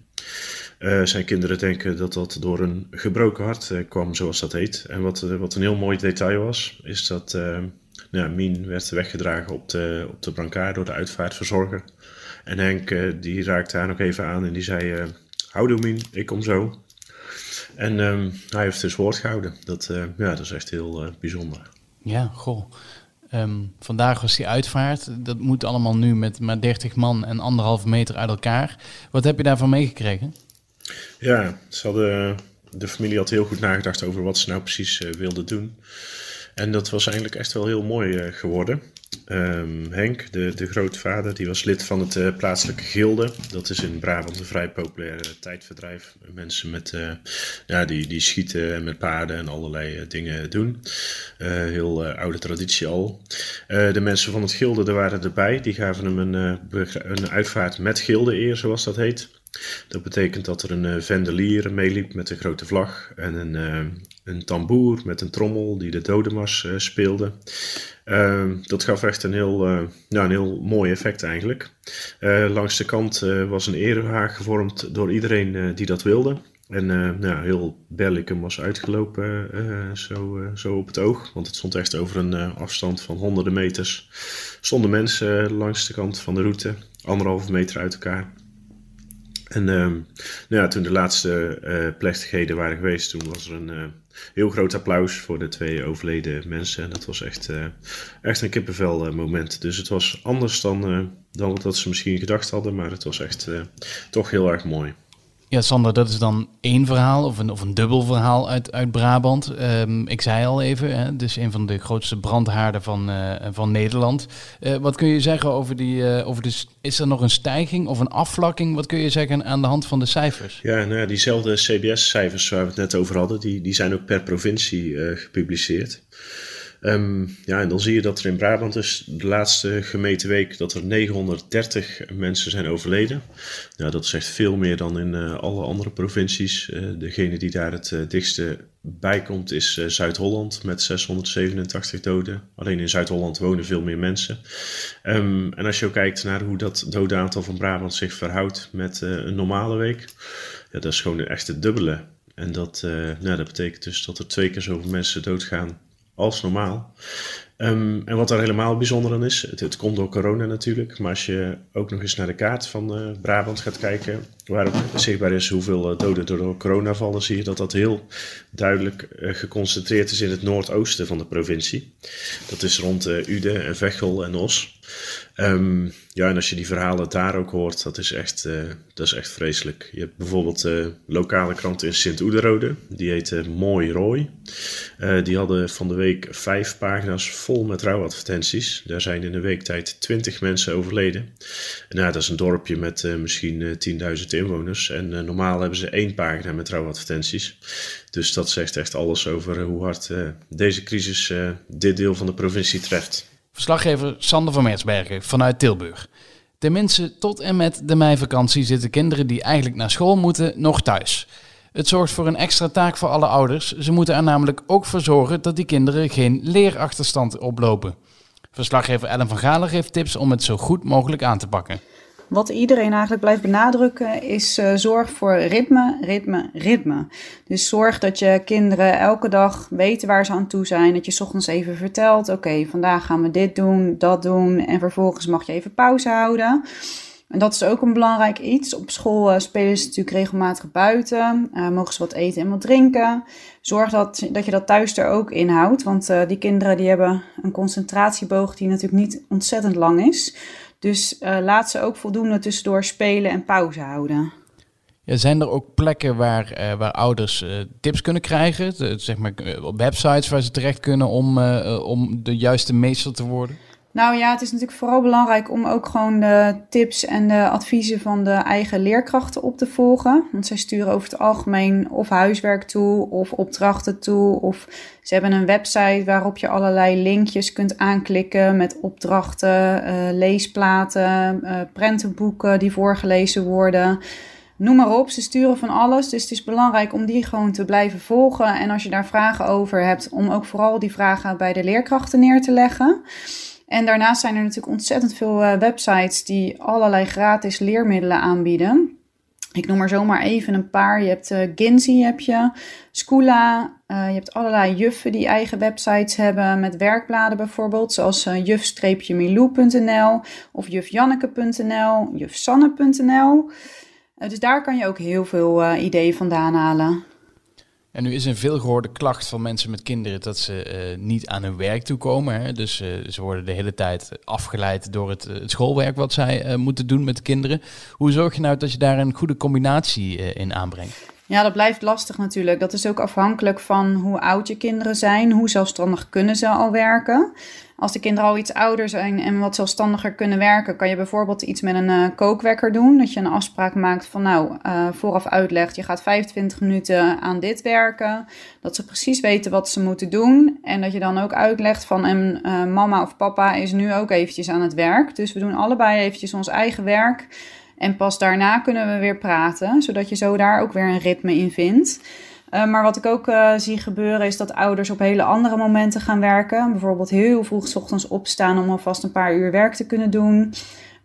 zijn 1.05 1.25
kinderen 1.25 1.59
denken 1.59 1.97
dat 1.97 2.13
dat 2.13 2.37
door 2.41 2.61
een 2.61 2.87
gebroken 2.91 3.45
hart 3.45 3.73
kwam, 3.89 4.15
zoals 4.15 4.41
dat 4.41 4.53
heet. 4.53 4.85
En 4.89 5.03
wat, 5.03 5.21
wat 5.21 5.55
een 5.55 5.61
heel 5.61 5.77
mooi 5.77 5.99
detail 5.99 6.45
was, 6.45 6.81
is 6.85 7.07
dat 7.07 7.39
nou, 8.11 8.31
Mien 8.31 8.67
werd 8.67 8.89
weggedragen 8.89 9.53
op 9.53 9.69
de, 9.69 10.07
op 10.11 10.23
de 10.23 10.33
brancard 10.33 10.75
door 10.75 10.85
de 10.85 10.93
uitvaartverzorger. 10.93 11.85
En 12.45 12.59
Henk 12.59 13.23
die 13.23 13.45
raakte 13.45 13.77
haar 13.77 13.89
nog 13.89 14.01
even 14.01 14.25
aan 14.25 14.45
en 14.45 14.53
die 14.53 14.63
zei: 14.63 15.13
Houdoe 15.51 15.79
Mien, 15.79 16.01
ik 16.13 16.27
kom 16.27 16.43
zo. 16.43 16.83
En 17.75 17.99
um, 17.99 18.33
hij 18.49 18.63
heeft 18.63 18.81
dus 18.81 18.97
woord 18.97 19.17
gehouden. 19.17 19.55
Dat, 19.65 19.91
ja, 20.17 20.29
dat 20.35 20.41
is 20.41 20.51
echt 20.51 20.71
heel 20.71 21.13
bijzonder. 21.21 21.71
Ja, 22.03 22.31
goh. 22.35 22.71
Um, 23.35 23.73
vandaag 23.81 24.21
was 24.21 24.37
die 24.37 24.49
uitvaart. 24.49 25.09
Dat 25.11 25.39
moet 25.39 25.65
allemaal 25.65 25.97
nu 25.97 26.15
met 26.15 26.41
maar 26.41 26.61
30 26.61 26.95
man 26.95 27.25
en 27.25 27.41
anderhalve 27.41 27.89
meter 27.89 28.17
uit 28.17 28.29
elkaar. 28.29 28.77
Wat 29.11 29.25
heb 29.25 29.37
je 29.37 29.43
daarvan 29.43 29.69
meegekregen? 29.69 30.35
Ja, 31.19 31.59
ze 31.69 31.87
hadden, 31.87 32.37
de 32.71 32.89
familie 32.89 33.19
had 33.19 33.31
heel 33.31 33.45
goed 33.45 33.61
nagedacht 33.61 34.03
over 34.03 34.23
wat 34.23 34.39
ze 34.39 34.49
nou 34.49 34.61
precies 34.63 34.99
wilden 34.99 35.47
doen. 35.47 35.77
En 36.55 36.73
dat 36.73 36.91
was 36.91 37.07
eigenlijk 37.07 37.37
echt 37.37 37.53
wel 37.53 37.67
heel 37.67 37.83
mooi 37.83 38.33
geworden. 38.33 38.83
Um, 39.33 39.93
Henk, 39.93 40.33
de, 40.33 40.53
de 40.55 40.67
grootvader, 40.67 41.35
die 41.35 41.47
was 41.47 41.65
lid 41.65 41.85
van 41.85 42.01
het 42.01 42.15
uh, 42.15 42.37
plaatselijke 42.37 42.83
gilde. 42.83 43.33
Dat 43.51 43.71
is 43.71 43.83
in 43.83 43.99
Brabant 43.99 44.39
een 44.39 44.45
vrij 44.45 44.71
populair 44.71 45.39
tijdverdrijf. 45.41 46.17
Mensen 46.35 46.71
met, 46.71 46.93
uh, 46.95 47.11
ja, 47.67 47.85
die, 47.85 48.07
die 48.07 48.21
schieten 48.21 48.75
en 48.75 48.85
met 48.85 48.99
paarden 48.99 49.37
en 49.37 49.49
allerlei 49.49 49.97
uh, 49.97 50.09
dingen 50.09 50.51
doen. 50.51 50.83
heel 51.39 52.07
oude 52.07 52.39
traditie 52.39 52.87
al. 52.87 53.23
de 53.67 54.01
mensen 54.01 54.33
van 54.33 54.43
het 54.43 54.53
gilde, 54.53 54.85
daar 54.85 54.95
waren 54.95 55.23
erbij. 55.23 55.61
Die 55.61 55.75
gaven 55.75 56.05
hem 56.05 56.19
een, 56.19 56.59
een 56.93 57.31
uitvaart 57.31 57.79
met 57.79 58.01
gilde 58.01 58.35
eer, 58.35 58.57
zoals 58.57 58.85
dat 58.85 58.97
heet. 58.97 59.29
Dat 59.89 60.03
betekent 60.03 60.45
dat 60.45 60.63
er 60.63 60.71
een 60.71 61.03
vendelier 61.03 61.73
meeliep 61.73 62.15
met 62.15 62.31
een 62.31 62.39
grote 62.39 62.67
vlag 62.67 63.13
en 63.17 63.35
een, 63.35 64.03
een 64.31 64.45
tamboer 64.45 65.03
met 65.05 65.21
een 65.21 65.31
trommel 65.31 65.79
die 65.79 65.91
de 65.91 66.01
dodenmars 66.01 66.67
speelde. 66.77 67.33
dat 68.63 68.85
gaf 68.85 69.03
echt 69.03 69.23
een 69.23 69.33
heel, 69.33 69.59
nou, 69.59 70.25
een 70.25 70.31
heel 70.31 70.61
mooi 70.61 70.91
effect 70.91 71.23
eigenlijk. 71.23 71.71
langs 72.49 72.77
de 72.77 72.85
kant 72.85 73.19
was 73.49 73.67
een 73.67 73.75
erehaag 73.75 74.37
gevormd 74.37 74.95
door 74.95 75.13
iedereen 75.13 75.75
die 75.75 75.87
dat 75.87 76.03
wilde. 76.03 76.37
En 76.71 76.89
uh, 76.89 77.11
nou, 77.19 77.45
heel 77.45 77.77
Bellicum 77.89 78.41
was 78.41 78.61
uitgelopen 78.61 79.51
uh, 79.55 79.95
zo, 79.95 80.39
uh, 80.39 80.49
zo 80.55 80.77
op 80.77 80.87
het 80.87 80.99
oog. 80.99 81.33
Want 81.33 81.47
het 81.47 81.57
stond 81.57 81.75
echt 81.75 81.95
over 81.95 82.17
een 82.17 82.55
afstand 82.55 83.03
van 83.03 83.17
honderden 83.17 83.53
meters. 83.53 84.09
Stonden 84.61 84.91
mensen 84.91 85.53
langs 85.53 85.87
de 85.87 85.93
kant 85.93 86.21
van 86.21 86.35
de 86.35 86.43
route, 86.43 86.75
anderhalve 87.05 87.53
meter 87.53 87.81
uit 87.81 87.93
elkaar. 87.93 88.33
En 89.51 89.69
ehm, 89.69 89.93
nou 90.49 90.63
ja, 90.63 90.69
toen 90.69 90.83
de 90.83 90.93
laatste 90.93 91.95
plechtigheden 91.99 92.57
waren 92.57 92.77
geweest, 92.77 93.11
toen 93.11 93.33
was 93.33 93.49
er 93.49 93.55
een 93.55 93.93
heel 94.35 94.51
groot 94.51 94.75
applaus 94.75 95.15
voor 95.17 95.39
de 95.39 95.49
twee 95.49 95.85
overleden 95.85 96.49
mensen. 96.49 96.85
En 96.85 96.91
dat 96.91 97.05
was 97.05 97.23
echt, 97.23 97.51
echt 98.23 98.43
een 98.43 98.51
kippenvel 98.51 99.13
moment. 99.13 99.61
Dus 99.61 99.77
het 99.77 99.89
was 99.89 100.21
anders 100.23 100.61
dan, 100.61 101.11
dan 101.33 101.61
wat 101.63 101.77
ze 101.77 101.89
misschien 101.89 102.19
gedacht 102.19 102.51
hadden. 102.51 102.75
Maar 102.75 102.91
het 102.91 103.05
was 103.05 103.21
echt 103.21 103.49
toch 104.11 104.31
heel 104.31 104.53
erg 104.53 104.65
mooi. 104.65 104.95
Ja, 105.51 105.61
Sander, 105.61 105.93
dat 105.93 106.09
is 106.09 106.19
dan 106.19 106.49
één 106.61 106.87
verhaal 106.87 107.25
of 107.25 107.39
een, 107.39 107.51
of 107.51 107.61
een 107.61 107.75
dubbel 107.75 108.03
verhaal 108.03 108.51
uit, 108.51 108.73
uit 108.73 108.91
Brabant. 108.91 109.55
Ehm, 109.55 110.07
ik 110.07 110.21
zei 110.21 110.47
al 110.47 110.63
even, 110.63 110.99
hè, 110.99 111.17
dus 111.17 111.37
een 111.37 111.51
van 111.51 111.67
de 111.67 111.79
grootste 111.79 112.17
brandhaarden 112.17 112.83
van, 112.83 113.11
uh, 113.11 113.35
van 113.51 113.71
Nederland. 113.71 114.27
Uh, 114.61 114.77
wat 114.77 114.97
kun 114.97 115.09
je 115.09 115.21
zeggen 115.21 115.51
over 115.51 115.77
die, 115.77 115.97
uh, 115.97 116.29
over 116.29 116.43
de, 116.43 116.65
is 116.81 116.99
er 116.99 117.07
nog 117.07 117.21
een 117.21 117.31
stijging 117.31 117.87
of 117.87 117.99
een 117.99 118.09
afvlakking? 118.09 118.75
Wat 118.75 118.87
kun 118.87 118.99
je 118.99 119.11
zeggen 119.11 119.45
aan 119.45 119.61
de 119.61 119.67
hand 119.67 119.87
van 119.87 119.99
de 119.99 120.07
cijfers? 120.07 120.61
Ja, 120.63 120.85
nou 120.85 121.01
ja, 121.01 121.07
diezelfde 121.07 121.55
CBS-cijfers 121.55 122.49
waar 122.49 122.61
we 122.61 122.67
het 122.67 122.77
net 122.77 122.95
over 122.95 123.19
hadden, 123.19 123.41
die, 123.41 123.61
die 123.61 123.75
zijn 123.75 123.95
ook 123.95 124.05
per 124.05 124.23
provincie 124.23 125.17
gepubliceerd. 125.17 126.03
Um, 126.83 127.37
ja, 127.45 127.61
en 127.61 127.69
dan 127.69 127.81
zie 127.81 127.95
je 127.95 128.03
dat 128.03 128.19
er 128.19 128.27
in 128.27 128.37
Brabant 128.37 128.73
dus 128.73 129.05
de 129.07 129.27
laatste 129.27 129.83
gemeten 129.83 130.29
week 130.29 130.59
dat 130.59 130.75
er 130.75 130.85
930 130.85 132.01
mensen 132.13 132.51
zijn 132.51 132.67
overleden. 132.67 133.23
Dat 133.77 134.05
is 134.05 134.13
echt 134.13 134.27
veel 134.27 134.57
meer 134.57 134.77
dan 134.77 134.99
in 134.99 135.15
uh, 135.15 135.39
alle 135.39 135.65
andere 135.65 135.91
provincies. 135.91 136.69
Uh, 136.69 136.89
degene 136.99 137.39
die 137.39 137.51
daar 137.51 137.73
het 137.73 137.91
uh, 137.91 138.01
dichtste 138.09 138.59
bij 138.81 139.23
komt 139.23 139.53
is 139.53 139.87
Zuid-Holland 139.87 140.65
met 140.65 140.83
687 140.83 142.01
doden. 142.01 142.43
Alleen 142.55 142.79
in 142.79 142.89
Zuid-Holland 142.89 143.39
wonen 143.39 143.65
veel 143.65 143.83
meer 143.83 143.99
mensen. 143.99 144.39
Um, 145.03 145.53
en 145.53 145.67
als 145.67 145.81
je 145.81 145.91
kijkt 145.91 146.25
naar 146.25 146.43
hoe 146.43 146.59
dat 146.59 146.87
dodenaantal 146.89 147.43
van 147.43 147.57
Brabant 147.57 147.95
zich 147.95 148.13
verhoudt 148.13 148.69
met 148.73 149.01
een 149.01 149.35
normale 149.35 149.77
week, 149.77 150.05
ja, 150.73 150.79
dat 150.81 150.93
is 150.93 151.01
gewoon 151.01 151.27
echt 151.27 151.47
het 151.47 151.63
dubbele. 151.63 152.01
En 152.35 152.53
dat, 152.53 152.81
nou, 153.21 153.37
dat 153.37 153.47
betekent 153.47 153.83
dus 153.83 154.05
dat 154.05 154.19
er 154.19 154.27
twee 154.27 154.51
keer 154.51 154.63
zoveel 154.63 154.91
mensen 154.91 155.23
doodgaan 155.23 155.79
als 156.21 156.43
normaal. 156.43 156.93
Um, 157.63 158.03
en 158.05 158.17
wat 158.17 158.29
daar 158.29 158.41
helemaal 158.41 158.77
bijzonder 158.77 159.13
aan 159.13 159.25
is, 159.25 159.47
het, 159.57 159.77
komt 159.77 159.97
door 159.97 160.09
corona 160.09 160.47
natuurlijk, 160.47 160.99
maar 160.99 161.11
als 161.11 161.27
je 161.27 161.57
ook 161.73 161.91
nog 161.91 162.01
eens 162.01 162.17
naar 162.17 162.27
de 162.27 162.35
kaart 162.35 162.67
van 162.67 162.99
uh, 162.99 163.11
Brabant 163.23 163.61
gaat 163.61 163.79
kijken, 163.79 164.25
waar 164.47 164.69
zichtbaar 164.95 165.33
is 165.33 165.49
hoeveel 165.49 165.93
uh, 165.93 165.99
doden 165.99 166.27
door 166.27 166.57
corona 166.57 166.95
vallen, 166.95 167.23
zie 167.23 167.37
je 167.37 167.45
dat 167.45 167.57
dat 167.57 167.73
heel 167.73 168.07
duidelijk 168.51 169.09
uh, 169.19 169.35
geconcentreerd 169.35 170.11
is 170.11 170.21
in 170.21 170.31
het 170.31 170.43
noordoosten 170.43 171.07
van 171.07 171.19
de 171.19 171.27
provincie. 171.27 171.93
Dat 172.49 172.63
is 172.63 172.79
rond 172.79 173.07
Uden 173.07 173.65
en 173.65 173.77
Veghel 173.77 174.25
en 174.25 174.35
Os. 174.35 174.79
Um, 175.37 175.93
ja, 176.13 176.29
en 176.29 176.37
als 176.37 176.51
je 176.51 176.57
die 176.57 176.67
verhalen 176.67 177.09
daar 177.09 177.35
ook 177.35 177.51
hoort, 177.51 177.83
dat 177.83 177.99
is 177.99 178.13
echt, 178.13 178.49
dat 178.95 179.07
is 179.07 179.13
echt 179.13 179.31
vreselijk. 179.31 179.91
Je 179.93 180.01
hebt 180.01 180.17
bijvoorbeeld 180.17 180.69
lokale 181.07 181.55
kranten 181.55 181.87
in 181.87 181.95
Sint-Oederode, 181.95 182.75
die 182.89 183.11
heette 183.11 183.45
Mooi 183.49 183.93
Rooi. 183.93 184.31
Die 185.23 185.37
hadden 185.37 185.69
van 185.69 185.89
de 185.89 185.95
week 185.95 186.29
vijf 186.31 186.79
pagina's 186.79 187.31
vol 187.55 187.65
met 187.65 187.83
rouwadvertenties. 187.83 188.83
Daar 188.85 189.01
zijn 189.01 189.23
in 189.23 189.35
een 189.35 189.41
week 189.41 189.63
tijd 189.63 190.01
twintig 190.01 190.41
mensen 190.41 190.75
overleden. 190.75 191.29
En 191.89 191.97
nou, 191.97 192.13
dat 192.13 192.23
is 192.23 192.29
een 192.29 192.37
dorpje 192.37 192.77
met 192.77 193.17
misschien 193.19 193.79
10.000 194.19 194.25
inwoners. 194.29 194.91
En 194.91 195.25
normaal 195.25 195.61
hebben 195.61 195.79
ze 195.79 195.89
één 195.89 196.15
pagina 196.15 196.53
met 196.53 196.69
rouwadvertenties. 196.69 197.59
Dus 198.11 198.33
dat 198.33 198.51
zegt 198.51 198.77
echt 198.77 198.95
alles 198.95 199.27
over 199.27 199.61
hoe 199.63 199.83
hard 199.83 200.11
deze 200.49 200.83
crisis 200.83 201.33
dit 201.69 201.97
deel 201.97 202.15
van 202.15 202.27
de 202.27 202.35
provincie 202.35 202.81
treft. 202.81 203.29
Verslaggever 203.53 204.15
Sander 204.19 204.53
van 204.53 204.63
Meersbergen 204.63 205.23
vanuit 205.23 205.59
Tilburg. 205.59 206.09
Tenminste, 206.59 207.19
tot 207.19 207.41
en 207.41 207.57
met 207.57 207.81
de 207.85 207.95
meivakantie 207.95 208.65
zitten 208.65 208.91
kinderen 208.91 209.27
die 209.27 209.43
eigenlijk 209.43 209.77
naar 209.77 209.91
school 209.91 210.17
moeten 210.17 210.53
nog 210.57 210.83
thuis. 210.83 211.27
Het 211.73 211.89
zorgt 211.89 212.13
voor 212.13 212.27
een 212.27 212.37
extra 212.37 212.69
taak 212.69 212.97
voor 212.97 213.09
alle 213.09 213.27
ouders. 213.27 213.73
Ze 213.73 213.93
moeten 213.93 214.15
er 214.15 214.23
namelijk 214.23 214.61
ook 214.67 214.85
voor 214.85 215.01
zorgen 215.01 215.43
dat 215.43 215.57
die 215.57 215.65
kinderen 215.65 216.11
geen 216.11 216.41
leerachterstand 216.43 217.39
oplopen. 217.39 217.95
Verslaggever 218.53 219.09
Ellen 219.09 219.29
van 219.29 219.39
Galen 219.39 219.69
geeft 219.69 219.93
tips 219.93 220.17
om 220.17 220.31
het 220.31 220.43
zo 220.43 220.57
goed 220.57 220.85
mogelijk 220.85 221.23
aan 221.23 221.39
te 221.39 221.47
pakken. 221.47 221.81
Wat 222.29 222.49
iedereen 222.49 222.91
eigenlijk 222.91 223.21
blijft 223.21 223.43
benadrukken 223.43 224.23
is 224.23 224.59
uh, 224.59 224.73
zorg 224.75 225.11
voor 225.11 225.37
ritme, 225.39 225.99
ritme, 226.01 226.51
ritme. 226.53 227.07
Dus 227.47 227.69
zorg 227.69 227.99
dat 227.99 228.19
je 228.19 228.43
kinderen 228.45 228.99
elke 228.99 229.29
dag 229.29 229.67
weten 229.71 230.09
waar 230.09 230.27
ze 230.27 230.33
aan 230.33 230.47
toe 230.47 230.67
zijn. 230.67 230.95
Dat 230.95 231.07
je 231.07 231.21
ochtends 231.23 231.47
even 231.47 231.77
vertelt, 231.77 232.29
oké, 232.29 232.67
vandaag 232.71 233.07
gaan 233.07 233.23
we 233.23 233.31
dit 233.31 233.57
doen, 233.57 233.95
dat 233.99 234.23
doen. 234.23 234.67
En 234.67 234.79
vervolgens 234.79 235.27
mag 235.27 235.47
je 235.47 235.53
even 235.53 235.75
pauze 235.75 236.09
houden. 236.09 236.65
En 237.31 237.39
dat 237.39 237.55
is 237.55 237.63
ook 237.63 237.83
een 237.83 237.93
belangrijk 237.93 238.39
iets. 238.39 238.75
Op 238.75 238.91
school 238.91 239.33
uh, 239.33 239.39
spelen 239.39 239.79
ze 239.79 239.87
natuurlijk 239.87 240.17
regelmatig 240.17 240.73
buiten. 240.73 241.51
Uh, 241.55 241.69
mogen 241.69 241.93
ze 241.93 241.99
wat 241.99 242.13
eten 242.13 242.43
en 242.43 242.51
wat 242.51 242.61
drinken. 242.61 243.25
Zorg 243.61 243.91
dat, 243.91 244.29
dat 244.33 244.45
je 244.45 244.51
dat 244.51 244.67
thuis 244.67 244.97
er 244.99 245.07
ook 245.07 245.31
inhoudt. 245.31 245.83
Want 245.83 246.13
die 246.29 246.39
kinderen 246.39 246.77
die 246.77 246.89
hebben 246.89 247.23
een 247.43 247.51
concentratieboog 247.51 248.57
die 248.57 248.69
natuurlijk 248.69 249.03
niet 249.03 249.23
ontzettend 249.29 249.75
lang 249.75 250.07
is. 250.07 250.37
Dus 250.79 251.17
laat 251.21 251.71
ze 251.71 251.81
ook 251.81 251.97
voldoende 251.97 252.39
tussendoor 252.39 252.85
spelen 252.85 253.31
en 253.31 253.45
pauze 253.45 253.81
houden. 253.81 254.33
Ja, 255.05 255.17
zijn 255.17 255.41
er 255.41 255.51
ook 255.51 255.75
plekken 255.75 256.17
waar, 256.17 256.77
waar 256.79 256.93
ouders 256.93 257.45
tips 257.81 258.03
kunnen 258.03 258.23
krijgen? 258.23 259.01
Zeg 259.01 259.17
maar 259.17 259.35
websites 259.77 260.29
waar 260.29 260.43
ze 260.43 260.51
terecht 260.51 260.81
kunnen 260.81 261.09
om, 261.09 261.39
om 261.79 262.23
de 262.23 262.37
juiste 262.37 262.75
meester 262.75 263.13
te 263.13 263.25
worden? 263.25 263.57
Nou 263.93 264.17
ja, 264.17 264.31
het 264.31 264.43
is 264.43 264.53
natuurlijk 264.53 264.79
vooral 264.79 265.01
belangrijk 265.01 265.51
om 265.51 265.67
ook 265.67 265.87
gewoon 265.87 266.21
de 266.21 266.55
tips 266.69 267.05
en 267.05 267.29
de 267.29 267.49
adviezen 267.49 268.01
van 268.01 268.25
de 268.25 268.31
eigen 268.31 268.81
leerkrachten 268.81 269.43
op 269.43 269.57
te 269.59 269.67
volgen. 269.67 270.25
Want 270.33 270.47
zij 270.47 270.57
sturen 270.57 270.93
over 270.93 271.11
het 271.11 271.19
algemeen 271.19 271.91
of 271.91 272.09
huiswerk 272.09 272.63
toe 272.63 273.11
of 273.11 273.33
opdrachten 273.33 273.99
toe. 274.01 274.41
Of 274.41 274.67
ze 275.03 275.15
hebben 275.15 275.33
een 275.33 275.47
website 275.47 276.03
waarop 276.05 276.39
je 276.39 276.49
allerlei 276.49 277.03
linkjes 277.03 277.53
kunt 277.53 277.79
aanklikken 277.79 278.57
met 278.57 278.81
opdrachten, 278.81 279.85
uh, 279.87 279.93
leesplaten, 280.13 281.41
uh, 281.43 281.61
prentenboeken 281.73 282.59
die 282.59 282.73
voorgelezen 282.73 283.45
worden. 283.45 283.99
Noem 284.57 284.77
maar 284.77 284.97
op, 284.97 285.11
ze 285.11 285.23
sturen 285.23 285.59
van 285.59 285.69
alles. 285.69 286.09
Dus 286.09 286.23
het 286.23 286.31
is 286.31 286.45
belangrijk 286.45 286.93
om 286.93 287.07
die 287.07 287.25
gewoon 287.25 287.53
te 287.53 287.65
blijven 287.65 288.01
volgen. 288.01 288.55
En 288.55 288.71
als 288.71 288.83
je 288.83 288.91
daar 288.91 289.07
vragen 289.07 289.47
over 289.47 289.85
hebt, 289.85 290.09
om 290.09 290.31
ook 290.31 290.45
vooral 290.45 290.79
die 290.79 290.93
vragen 290.93 291.37
bij 291.37 291.53
de 291.53 291.65
leerkrachten 291.65 292.21
neer 292.21 292.41
te 292.41 292.53
leggen. 292.53 293.01
En 293.71 293.87
daarnaast 293.87 294.21
zijn 294.21 294.37
er 294.37 294.43
natuurlijk 294.43 294.73
ontzettend 294.73 295.15
veel 295.15 295.43
uh, 295.43 295.53
websites 295.53 296.25
die 296.25 296.63
allerlei 296.63 297.05
gratis 297.05 297.59
leermiddelen 297.59 298.21
aanbieden. 298.21 298.99
Ik 299.53 299.67
noem 299.67 299.81
er 299.81 299.89
zomaar 299.89 300.23
even 300.23 300.55
een 300.55 300.71
paar. 300.71 301.03
Je 301.03 301.09
hebt 301.09 301.31
uh, 301.31 301.39
Ginzy, 301.55 302.01
heb 302.01 302.21
je. 302.21 302.33
Uh, 302.33 304.07
je 304.09 304.15
hebt 304.15 304.35
allerlei 304.35 304.75
juffen 304.75 305.13
die 305.13 305.27
eigen 305.27 305.59
websites 305.59 306.17
hebben 306.17 306.61
met 306.61 306.77
werkbladen 306.77 307.37
bijvoorbeeld. 307.37 307.93
Zoals 307.93 308.27
uh, 308.27 308.45
juf-milou.nl 308.47 310.21
of 310.53 310.69
jufjanneke.nl, 310.69 312.11
jufsanne.nl. 312.15 313.51
dus 314.15 314.41
daar 314.41 314.63
kan 314.63 314.77
je 314.77 314.87
ook 314.87 314.99
heel 314.99 315.25
veel 315.25 315.75
ideeën 315.75 316.15
vandaan 316.15 316.55
halen. 316.55 317.05
En 317.93 318.03
nu 318.03 318.15
is 318.15 318.25
een 318.25 318.37
veelgehoorde 318.37 318.93
klacht 318.93 319.29
van 319.29 319.43
mensen 319.43 319.71
met 319.71 319.83
kinderen 319.83 320.21
dat 320.21 320.39
ze 320.39 320.93
uh, 320.95 321.05
niet 321.05 321.27
aan 321.27 321.43
hun 321.43 321.57
werk 321.57 321.83
toekomen. 321.83 322.43
Hè? 322.43 322.53
Dus 322.53 322.81
uh, 322.81 323.09
ze 323.09 323.23
worden 323.23 323.45
de 323.45 323.53
hele 323.53 323.75
tijd 323.75 324.11
afgeleid 324.25 324.93
door 324.93 325.11
het, 325.11 325.25
het 325.25 325.51
schoolwerk 325.51 325.97
wat 325.97 326.13
zij 326.13 326.57
moeten 326.57 326.87
doen 326.87 327.05
met 327.05 327.17
de 327.17 327.23
kinderen. 327.23 327.63
Hoe 327.93 328.13
zorg 328.13 328.35
je 328.35 328.41
nou 328.41 328.57
dat 328.57 328.73
je 328.73 328.79
daar 328.79 328.99
een 328.99 329.15
goede 329.15 329.37
combinatie 329.37 330.17
in 330.17 330.55
aanbrengt? 330.55 331.09
Ja, 331.31 331.43
dat 331.43 331.53
blijft 331.53 331.83
lastig 331.83 332.19
natuurlijk. 332.19 332.61
Dat 332.61 332.73
is 332.73 332.87
ook 332.87 333.01
afhankelijk 333.01 333.61
van 333.61 333.95
hoe 333.95 334.21
oud 334.21 334.49
je 334.49 334.57
kinderen 334.57 334.95
zijn, 334.95 335.33
hoe 335.33 335.51
zelfstandig 335.51 336.09
kunnen 336.09 336.37
ze 336.37 336.49
al 336.49 336.71
werken. 336.71 337.33
Als 337.81 337.93
de 337.93 338.01
kinderen 338.01 338.31
al 338.31 338.39
iets 338.39 338.55
ouder 338.55 338.89
zijn 338.89 339.21
en 339.21 339.39
wat 339.39 339.55
zelfstandiger 339.55 340.13
kunnen 340.13 340.39
werken, 340.39 340.77
kan 340.77 340.89
je 340.89 340.97
bijvoorbeeld 340.97 341.43
iets 341.43 341.61
met 341.61 341.75
een 341.75 341.89
uh, 341.89 342.07
kookwekker 342.17 342.73
doen. 342.73 342.99
Dat 342.99 343.13
je 343.13 343.21
een 343.21 343.27
afspraak 343.27 343.75
maakt 343.75 344.07
van 344.07 344.23
nou, 344.23 344.57
uh, 344.67 344.89
vooraf 344.93 345.27
uitlegt, 345.27 345.77
je 345.77 345.83
gaat 345.83 346.03
25 346.03 346.61
minuten 346.61 347.21
aan 347.21 347.41
dit 347.41 347.63
werken. 347.63 348.27
Dat 348.61 348.77
ze 348.77 348.85
precies 348.85 349.21
weten 349.21 349.51
wat 349.51 349.69
ze 349.69 349.83
moeten 349.83 350.11
doen. 350.11 350.59
En 350.63 350.81
dat 350.81 350.93
je 350.93 350.99
dan 350.99 351.19
ook 351.19 351.33
uitlegt 351.33 351.85
van 351.85 352.05
en 352.05 352.41
uh, 352.43 352.65
mama 352.65 353.03
of 353.03 353.17
papa 353.17 353.55
is 353.55 353.73
nu 353.73 353.95
ook 353.95 354.11
eventjes 354.11 354.51
aan 354.51 354.63
het 354.63 354.75
werk. 354.75 355.17
Dus 355.17 355.33
we 355.33 355.41
doen 355.41 355.55
allebei 355.55 356.01
eventjes 356.01 356.35
ons 356.35 356.49
eigen 356.49 356.85
werk. 356.85 357.27
En 357.79 357.97
pas 357.97 358.19
daarna 358.19 358.59
kunnen 358.59 358.95
we 358.95 358.99
weer 358.99 359.19
praten, 359.19 359.83
zodat 359.83 360.09
je 360.09 360.17
zo 360.17 360.37
daar 360.37 360.61
ook 360.61 360.73
weer 360.73 360.89
een 360.89 360.99
ritme 360.99 361.35
in 361.35 361.51
vindt. 361.51 362.01
Uh, 362.51 362.67
maar 362.67 362.83
wat 362.83 362.97
ik 362.97 363.07
ook 363.07 363.29
uh, 363.29 363.53
zie 363.57 363.79
gebeuren 363.79 364.27
is 364.27 364.37
dat 364.37 364.53
ouders 364.53 364.91
op 364.91 364.99
hele 364.99 365.23
andere 365.23 365.57
momenten 365.57 366.01
gaan 366.01 366.21
werken. 366.21 366.71
Bijvoorbeeld 366.71 367.11
heel 367.11 367.45
vroeg 367.45 367.69
s 367.69 367.77
ochtends 367.77 368.09
opstaan 368.09 368.59
om 368.59 368.71
alvast 368.71 369.03
een 369.03 369.13
paar 369.13 369.35
uur 369.35 369.51
werk 369.51 369.75
te 369.75 369.87
kunnen 369.87 370.11
doen. 370.11 370.55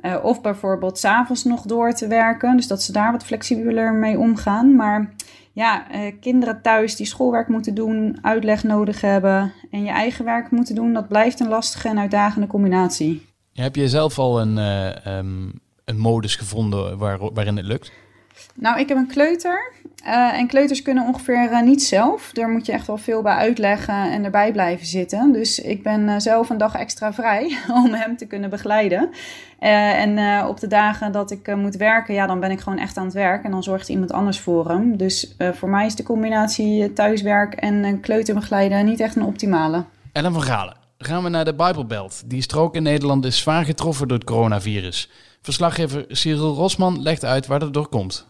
Uh, 0.01 0.15
of 0.23 0.41
bijvoorbeeld 0.41 0.99
s'avonds 0.99 1.43
nog 1.43 1.61
door 1.61 1.93
te 1.93 2.07
werken. 2.07 2.55
Dus 2.55 2.67
dat 2.67 2.83
ze 2.83 2.91
daar 2.91 3.11
wat 3.11 3.25
flexibeler 3.25 3.93
mee 3.93 4.19
omgaan. 4.19 4.75
Maar 4.75 5.13
ja, 5.53 5.85
kinderen 6.19 6.61
thuis 6.61 6.95
die 6.95 7.05
schoolwerk 7.05 7.47
moeten 7.47 7.75
doen, 7.75 8.17
uitleg 8.21 8.63
nodig 8.63 9.01
hebben 9.01 9.53
en 9.71 9.83
je 9.83 9.91
eigen 9.91 10.25
werk 10.25 10.51
moeten 10.51 10.75
doen, 10.75 10.93
dat 10.93 11.07
blijft 11.07 11.39
een 11.39 11.47
lastige 11.47 11.87
en 11.87 11.99
uitdagende 11.99 12.47
combinatie. 12.47 13.25
Heb 13.53 13.75
je 13.75 13.89
zelf 13.89 14.19
al 14.19 14.41
een, 14.41 14.57
um, 15.07 15.53
een 15.85 15.97
modus 15.97 16.35
gevonden 16.35 16.97
waar, 16.97 17.33
waarin 17.33 17.57
het 17.57 17.65
lukt? 17.65 17.91
Nou, 18.55 18.79
ik 18.79 18.87
heb 18.89 18.97
een 18.97 19.07
kleuter. 19.07 19.73
Uh, 20.05 20.37
en 20.37 20.47
kleuters 20.47 20.81
kunnen 20.81 21.07
ongeveer 21.07 21.51
uh, 21.51 21.61
niet 21.61 21.83
zelf. 21.83 22.29
Daar 22.33 22.49
moet 22.49 22.65
je 22.65 22.71
echt 22.71 22.87
wel 22.87 22.97
veel 22.97 23.21
bij 23.21 23.33
uitleggen 23.33 24.11
en 24.11 24.23
erbij 24.23 24.51
blijven 24.51 24.85
zitten. 24.85 25.31
Dus 25.31 25.59
ik 25.59 25.83
ben 25.83 26.01
uh, 26.01 26.15
zelf 26.17 26.49
een 26.49 26.57
dag 26.57 26.75
extra 26.75 27.13
vrij 27.13 27.57
om 27.83 27.93
hem 27.93 28.17
te 28.17 28.25
kunnen 28.25 28.49
begeleiden. 28.49 29.09
en 29.59 30.45
op 30.47 30.59
de 30.59 30.67
dagen 30.67 31.11
dat 31.11 31.31
ik 31.31 31.55
moet 31.55 31.75
werken, 31.75 32.13
ja, 32.13 32.27
dan 32.27 32.39
ben 32.39 32.51
ik 32.51 32.59
gewoon 32.59 32.79
echt 32.79 32.97
aan 32.97 33.05
het 33.05 33.13
werk. 33.13 33.43
En 33.43 33.51
dan 33.51 33.63
zorgt 33.63 33.89
iemand 33.89 34.11
anders 34.11 34.39
voor 34.39 34.67
hem. 34.67 34.97
Dus 34.97 35.35
voor 35.53 35.69
mij 35.69 35.85
is 35.85 35.95
de 35.95 36.03
combinatie 36.03 36.93
thuiswerk 36.93 37.53
en 37.53 37.99
kleuterbegeleiden 37.99 38.85
niet 38.85 38.99
echt 38.99 39.15
een 39.15 39.25
optimale. 39.25 39.83
Ellen 40.11 40.33
van 40.33 40.43
Galen, 40.43 40.77
gaan 40.97 41.23
we 41.23 41.29
naar 41.29 41.45
de 41.45 41.55
Bijbelbelt. 41.55 42.23
Die 42.25 42.41
strook 42.41 42.75
in 42.75 42.83
Nederland 42.83 43.25
is 43.25 43.37
zwaar 43.37 43.65
getroffen 43.65 44.07
door 44.07 44.17
het 44.17 44.27
coronavirus. 44.27 45.09
Verslaggever 45.45 46.05
Cyril 46.07 46.53
Rosman 46.53 47.01
legt 47.01 47.25
uit 47.25 47.47
waar 47.47 47.59
dat 47.59 47.73
door 47.73 47.87
komt. 47.87 48.27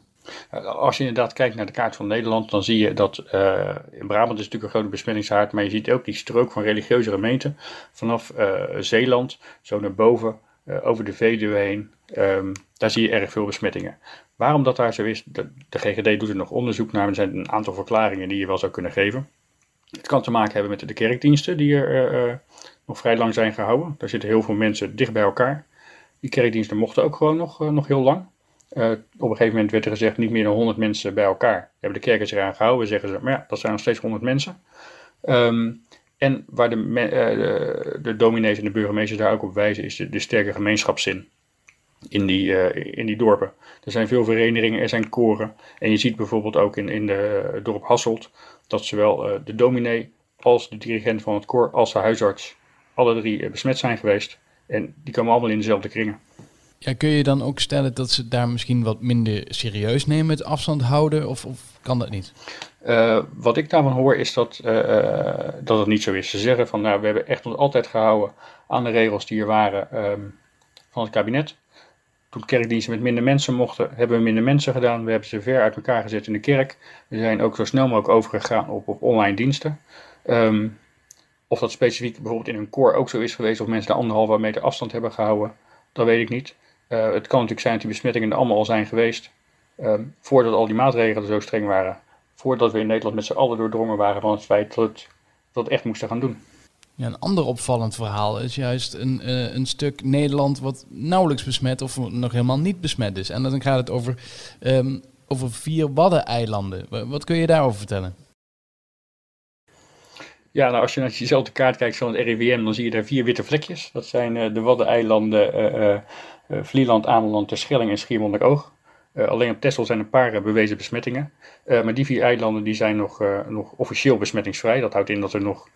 Als 0.63 0.98
je 0.98 1.05
inderdaad 1.05 1.34
kijkt 1.34 1.55
naar 1.55 1.65
de 1.65 1.72
kaart 1.72 1.95
van 1.95 2.07
Nederland, 2.07 2.50
dan 2.50 2.63
zie 2.63 2.77
je 2.77 2.93
dat 2.93 3.24
uh, 3.34 3.75
in 3.91 4.07
Brabant 4.07 4.39
is 4.39 4.45
natuurlijk 4.45 4.63
een 4.63 4.69
grote 4.69 4.88
besmettingshaard, 4.88 5.51
maar 5.51 5.63
je 5.63 5.69
ziet 5.69 5.91
ook 5.91 6.05
die 6.05 6.13
strook 6.13 6.51
van 6.51 6.63
religieuze 6.63 7.10
gemeenten 7.10 7.57
vanaf 7.91 8.34
uh, 8.38 8.63
Zeeland, 8.79 9.38
zo 9.62 9.79
naar 9.79 9.93
boven, 9.93 10.39
uh, 10.67 10.88
over 10.88 11.03
de 11.03 11.13
Veluwe 11.13 11.57
heen. 11.57 11.91
Um, 12.17 12.51
daar 12.77 12.91
zie 12.91 13.03
je 13.03 13.10
erg 13.10 13.31
veel 13.31 13.45
besmettingen. 13.45 13.98
Waarom 14.36 14.63
dat 14.63 14.75
daar 14.75 14.93
zo 14.93 15.03
is, 15.03 15.24
de, 15.25 15.48
de, 15.69 15.79
GGD 15.79 16.19
doet 16.19 16.29
er 16.29 16.36
nog 16.36 16.51
onderzoek 16.51 16.91
naar. 16.91 17.07
Er 17.07 17.15
zijn 17.15 17.38
een 17.38 17.51
aantal 17.51 17.74
verklaringen 17.74 18.29
die 18.29 18.38
je 18.38 18.48
wel 18.48 18.57
zou 18.57 18.72
kunnen 18.72 18.91
geven. 18.91 19.29
Het 19.89 20.07
kan 20.07 20.22
te 20.22 20.31
maken 20.31 20.53
hebben 20.53 20.72
met 20.72 20.88
de 20.88 20.93
kerkdiensten 20.93 21.57
die 21.57 21.75
er 21.75 22.41
nog 22.86 22.98
vrij 22.98 23.17
lang 23.17 23.34
zijn 23.34 23.53
gehouden. 23.53 23.95
Daar 23.98 24.10
zitten 24.10 24.29
heel 24.29 24.41
veel 24.41 24.55
mensen 24.55 24.95
dicht 24.95 25.13
bij 25.13 25.24
elkaar. 25.24 25.65
Die 26.25 26.34
kerkdiensten 26.34 26.77
mochten 26.77 27.03
ook 27.03 27.15
gewoon 27.15 27.38
nog, 27.38 27.60
nog 27.60 27.88
heel 27.88 28.01
lang. 28.01 28.25
Uh, 28.72 28.91
op 28.91 29.29
een 29.29 29.29
gegeven 29.29 29.53
moment 29.53 29.72
werd 29.72 29.86
er 29.86 29.91
gezegd 29.91 30.17
niet 30.17 30.29
meer 30.29 30.44
dan 30.44 30.53
100 30.53 30.77
mensen 30.77 31.13
bij 31.13 31.24
elkaar. 31.24 31.72
Hebben 31.79 32.00
de 32.00 32.05
kerken 32.05 32.27
zich 32.27 32.38
eraan 32.38 32.55
gehouden, 32.55 32.88
zeggen 32.88 33.10
ze, 33.10 33.20
maar 33.22 33.32
ja, 33.34 33.46
dat 33.48 33.60
zijn 33.60 33.72
nog 33.72 33.82
steeds 33.82 34.00
100 34.00 34.24
mensen. 34.24 34.62
Um, 35.24 35.82
en 36.17 36.46
waar 36.48 36.70
de, 36.70 36.75
uh, 36.75 37.10
de, 37.10 38.00
de, 38.01 38.15
dominees 38.15 38.58
en 38.58 38.63
de 38.63 38.72
burgemeesters 38.72 39.20
daar 39.20 39.32
ook 39.32 39.44
op 39.44 39.53
wijzen, 39.53 39.84
is 39.84 39.96
de, 39.96 40.20
sterke 40.20 40.53
gemeenschapszin 40.53 41.27
in 42.10 42.25
die, 42.25 42.72
in 42.74 43.05
die 43.05 43.17
dorpen. 43.17 43.53
Er 43.84 43.91
zijn 43.91 44.08
veel 44.08 44.24
verenigingen, 44.24 44.82
er 44.82 44.89
zijn 44.89 45.10
koren. 45.10 45.55
En 45.79 45.91
je 45.91 45.98
ziet 45.98 46.15
bijvoorbeeld 46.15 46.55
ook 46.55 46.77
in, 46.77 46.89
in 46.89 47.05
de 47.05 47.60
dorp 47.63 47.84
Hasselt 47.84 48.32
dat 48.67 48.86
zowel 48.86 49.41
de 49.44 49.55
dominee 49.55 50.13
als 50.39 50.70
de 50.70 50.77
dirigent 50.77 51.22
van 51.22 51.34
het 51.34 51.46
koor 51.46 51.72
als 51.72 51.94
de 51.94 52.00
huisarts 52.00 52.55
alle 52.94 53.20
drie 53.20 53.50
besmet 53.50 53.77
zijn 53.77 53.98
geweest. 53.98 54.39
En 54.65 54.93
die 55.03 55.13
komen 55.13 55.31
allemaal 55.31 55.50
in 55.50 55.57
dezelfde 55.57 55.89
kringen. 55.89 56.19
Ja, 56.77 56.93
kun 56.93 57.10
je 57.10 57.24
dan 57.24 57.41
ook 57.41 57.60
stellen 57.60 57.93
dat 57.93 58.10
ze 58.10 58.27
daar 58.27 58.50
misschien 58.50 58.84
wat 58.84 59.01
minder 59.01 59.43
serieus 59.48 60.05
nemen, 60.05 60.29
het 60.29 60.43
afstand 60.43 60.81
houden, 60.81 61.27
of, 61.29 61.45
of 61.45 61.60
kan 61.81 62.00
dat 62.00 62.10
niet? 62.10 62.34
Uh, 62.88 63.24
wat 63.34 63.57
ik 63.57 63.69
daarvan 63.69 63.91
hoor 63.91 64.15
is 64.15 64.34
dat, 64.34 64.62
uh, 64.65 64.74
dat 65.62 65.77
het 65.79 65.88
niet 65.88 66.03
zo 66.03 66.13
is. 66.13 66.29
Ze 66.29 66.38
zeggen 66.38 66.67
van 66.67 66.81
nou, 66.81 67.00
we 67.00 67.05
hebben 67.05 67.27
echt 67.27 67.45
ons 67.45 67.55
altijd 67.55 67.88
gehouden 67.88 68.34
aan 68.67 68.84
de 68.84 68.89
regels 68.89 69.25
die 69.25 69.39
er 69.39 69.45
waren 69.45 70.05
um, 70.05 70.36
van 70.91 71.03
het 71.03 71.12
kabinet. 71.12 71.55
Toen 72.29 72.45
kerkdiensten 72.45 72.93
met 72.93 73.01
minder 73.01 73.24
mensen 73.24 73.53
mochten, 73.53 73.89
hebben 73.95 74.17
we 74.17 74.24
minder 74.24 74.43
mensen 74.43 74.74
gedaan. 74.74 75.05
We 75.05 75.12
hebben 75.12 75.29
ze 75.29 75.41
ver 75.41 75.62
uit 75.62 75.75
elkaar 75.75 76.01
gezet 76.01 76.27
in 76.27 76.34
de 76.34 76.39
kerk. 76.39 76.77
We 77.07 77.17
zijn 77.17 77.41
ook 77.41 77.55
zo 77.55 77.65
snel 77.65 77.88
mogelijk 77.88 78.10
overgegaan 78.10 78.69
op, 78.69 78.88
op 78.88 79.01
online 79.01 79.36
diensten. 79.36 79.79
Um, 80.29 80.77
of 81.47 81.59
dat 81.59 81.71
specifiek 81.71 82.15
bijvoorbeeld 82.15 82.47
in 82.47 82.55
een 82.55 82.69
koor 82.69 82.93
ook 82.93 83.09
zo 83.09 83.19
is 83.19 83.35
geweest, 83.35 83.61
of 83.61 83.67
mensen 83.67 83.91
de 83.91 83.97
anderhalve 83.97 84.37
meter 84.37 84.61
afstand 84.61 84.91
hebben 84.91 85.11
gehouden, 85.11 85.55
dat 85.91 86.05
weet 86.05 86.21
ik 86.21 86.29
niet. 86.29 86.55
Uh, 86.89 87.13
het 87.13 87.27
kan 87.27 87.39
natuurlijk 87.39 87.59
zijn 87.59 87.73
dat 87.73 87.81
die 87.81 87.91
besmettingen 87.91 88.31
er 88.31 88.37
allemaal 88.37 88.57
al 88.57 88.65
zijn 88.65 88.85
geweest. 88.85 89.31
Uh, 89.79 89.93
voordat 90.19 90.53
al 90.53 90.65
die 90.65 90.75
maatregelen 90.75 91.27
zo 91.27 91.39
streng 91.39 91.65
waren. 91.65 91.99
Voordat 92.35 92.71
we 92.71 92.79
in 92.79 92.87
Nederland 92.87 93.15
met 93.15 93.25
z'n 93.25 93.33
allen 93.33 93.57
doordrongen 93.57 93.97
waren 93.97 94.21
van 94.21 94.31
het 94.31 94.43
feit 94.43 94.75
dat, 94.75 94.89
het, 94.89 95.07
dat 95.51 95.67
echt 95.67 95.83
moesten 95.83 96.07
gaan 96.07 96.19
doen. 96.19 96.37
Ja, 96.95 97.05
een 97.05 97.19
ander 97.19 97.45
opvallend 97.45 97.95
verhaal 97.95 98.39
is 98.39 98.55
juist 98.55 98.93
een, 98.93 99.21
uh, 99.23 99.53
een 99.53 99.65
stuk 99.65 100.03
Nederland 100.03 100.59
wat 100.59 100.85
nauwelijks 100.89 101.43
besmet 101.43 101.81
of 101.81 102.09
nog 102.09 102.31
helemaal 102.31 102.59
niet 102.59 102.81
besmet 102.81 103.17
is. 103.17 103.29
En 103.29 103.43
dan 103.43 103.61
gaat 103.61 103.77
het 103.77 103.89
over, 103.89 104.15
um, 104.59 105.03
over 105.27 105.51
vier 105.51 105.93
Waddeneilanden. 105.93 107.09
Wat 107.09 107.23
kun 107.23 107.35
je 107.35 107.47
daarover 107.47 107.77
vertellen? 107.77 108.15
Ja, 110.55 110.69
nou 110.69 110.81
als 110.81 110.93
je 110.93 111.00
naar 111.00 111.09
diezelfde 111.09 111.51
kaart 111.51 111.77
kijkt 111.77 111.97
van 111.97 112.13
het 112.13 112.21
RIVM, 112.21 112.63
dan 112.63 112.74
zie 112.74 112.83
je 112.83 112.89
daar 112.89 113.03
vier 113.03 113.24
witte 113.24 113.43
vlekjes. 113.43 113.89
Dat 113.91 114.05
zijn 114.05 114.35
uh, 114.35 114.53
de 114.53 114.62
Waddeneilanden, 114.62 115.59
uh, 115.59 115.89
uh, 116.47 116.63
Vlieland, 116.63 117.05
Ameland, 117.05 117.47
Terschelling 117.47 117.89
en 117.89 117.97
Schiermonnikoog. 117.97 118.74
Alleen 119.15 119.51
op 119.51 119.62
Texel 119.62 119.85
zijn 119.85 120.00
een 120.00 120.09
paar 120.09 120.41
bewezen 120.41 120.77
besmettingen. 120.77 121.31
Maar 121.65 121.93
die 121.93 122.05
vier 122.05 122.21
eilanden 122.21 122.63
die 122.63 122.74
zijn 122.74 122.95
nog, 122.95 123.24
nog 123.47 123.71
officieel 123.71 124.17
besmettingsvrij. 124.17 124.79
Dat 124.79 124.93
houdt 124.93 125.09
in 125.09 125.21
dat 125.21 125.33
er 125.33 125.41
nog 125.41 125.67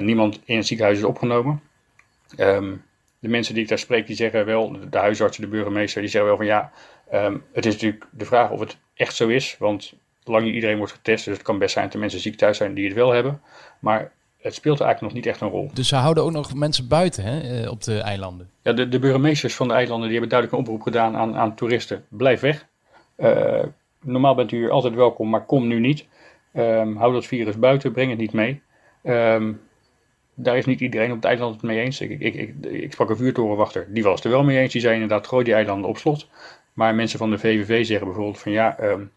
niemand 0.00 0.40
in 0.44 0.56
het 0.56 0.66
ziekenhuis 0.66 0.98
is 0.98 1.04
opgenomen. 1.04 1.62
Um, 2.38 2.84
de 3.18 3.28
mensen 3.28 3.54
die 3.54 3.62
ik 3.62 3.68
daar 3.68 3.78
spreek, 3.78 4.06
die 4.06 4.16
zeggen 4.16 4.46
wel, 4.46 4.76
de 4.90 4.98
huisartsen, 4.98 5.42
de 5.42 5.48
burgemeester, 5.48 6.00
die 6.00 6.10
zeggen 6.10 6.30
wel 6.30 6.38
van 6.38 6.46
ja, 6.46 6.72
um, 7.12 7.44
het 7.52 7.66
is 7.66 7.72
natuurlijk 7.72 8.06
de 8.10 8.24
vraag 8.24 8.50
of 8.50 8.60
het 8.60 8.76
echt 8.94 9.14
zo 9.16 9.28
is. 9.28 9.56
Want 9.58 9.94
lang 10.32 10.44
niet 10.44 10.54
iedereen 10.54 10.76
wordt 10.76 10.92
getest, 10.92 11.24
dus 11.24 11.34
het 11.34 11.42
kan 11.42 11.58
best 11.58 11.72
zijn 11.72 11.84
dat 11.84 11.94
er 11.94 12.00
mensen 12.00 12.20
ziek 12.20 12.36
thuis 12.36 12.56
zijn 12.56 12.74
die 12.74 12.84
het 12.84 12.94
wel 12.94 13.10
hebben. 13.10 13.40
Maar 13.78 14.12
het 14.38 14.54
speelt 14.54 14.80
eigenlijk 14.80 15.12
nog 15.12 15.22
niet 15.22 15.32
echt 15.32 15.40
een 15.40 15.48
rol. 15.48 15.70
Dus 15.74 15.88
ze 15.88 15.96
houden 15.96 16.24
ook 16.24 16.32
nog 16.32 16.54
mensen 16.54 16.88
buiten 16.88 17.24
hè, 17.24 17.62
eh, 17.62 17.70
op 17.70 17.82
de 17.82 17.98
eilanden? 17.98 18.50
Ja, 18.62 18.72
de, 18.72 18.88
de 18.88 18.98
burgemeesters 18.98 19.54
van 19.54 19.68
de 19.68 19.74
eilanden 19.74 20.08
die 20.08 20.18
hebben 20.18 20.28
duidelijk 20.28 20.58
een 20.58 20.66
oproep 20.66 20.82
gedaan 20.82 21.16
aan, 21.16 21.36
aan 21.36 21.54
toeristen. 21.54 22.04
Blijf 22.08 22.40
weg. 22.40 22.66
Uh, 23.16 23.62
normaal 24.02 24.34
bent 24.34 24.52
u 24.52 24.56
hier 24.56 24.70
altijd 24.70 24.94
welkom, 24.94 25.28
maar 25.28 25.44
kom 25.44 25.66
nu 25.66 25.80
niet. 25.80 26.06
Um, 26.54 26.96
hou 26.96 27.12
dat 27.12 27.26
virus 27.26 27.58
buiten, 27.58 27.92
breng 27.92 28.10
het 28.10 28.18
niet 28.18 28.32
mee. 28.32 28.62
Um, 29.02 29.60
daar 30.34 30.56
is 30.56 30.64
niet 30.64 30.80
iedereen 30.80 31.10
op 31.10 31.16
het 31.16 31.24
eiland 31.24 31.54
het 31.54 31.62
mee 31.62 31.80
eens. 31.80 32.00
Ik, 32.00 32.20
ik, 32.20 32.34
ik, 32.34 32.54
ik 32.66 32.92
sprak 32.92 33.10
een 33.10 33.16
vuurtorenwachter, 33.16 33.86
die 33.88 34.02
was 34.02 34.24
er 34.24 34.30
wel 34.30 34.44
mee 34.44 34.58
eens. 34.58 34.72
Die 34.72 34.80
zei 34.80 34.94
inderdaad, 34.94 35.26
gooi 35.26 35.44
die 35.44 35.54
eilanden 35.54 35.88
op 35.88 35.98
slot. 35.98 36.28
Maar 36.72 36.94
mensen 36.94 37.18
van 37.18 37.30
de 37.30 37.38
VVV 37.38 37.86
zeggen 37.86 38.06
bijvoorbeeld 38.06 38.38
van 38.38 38.52
ja, 38.52 38.76
um, 38.82 39.10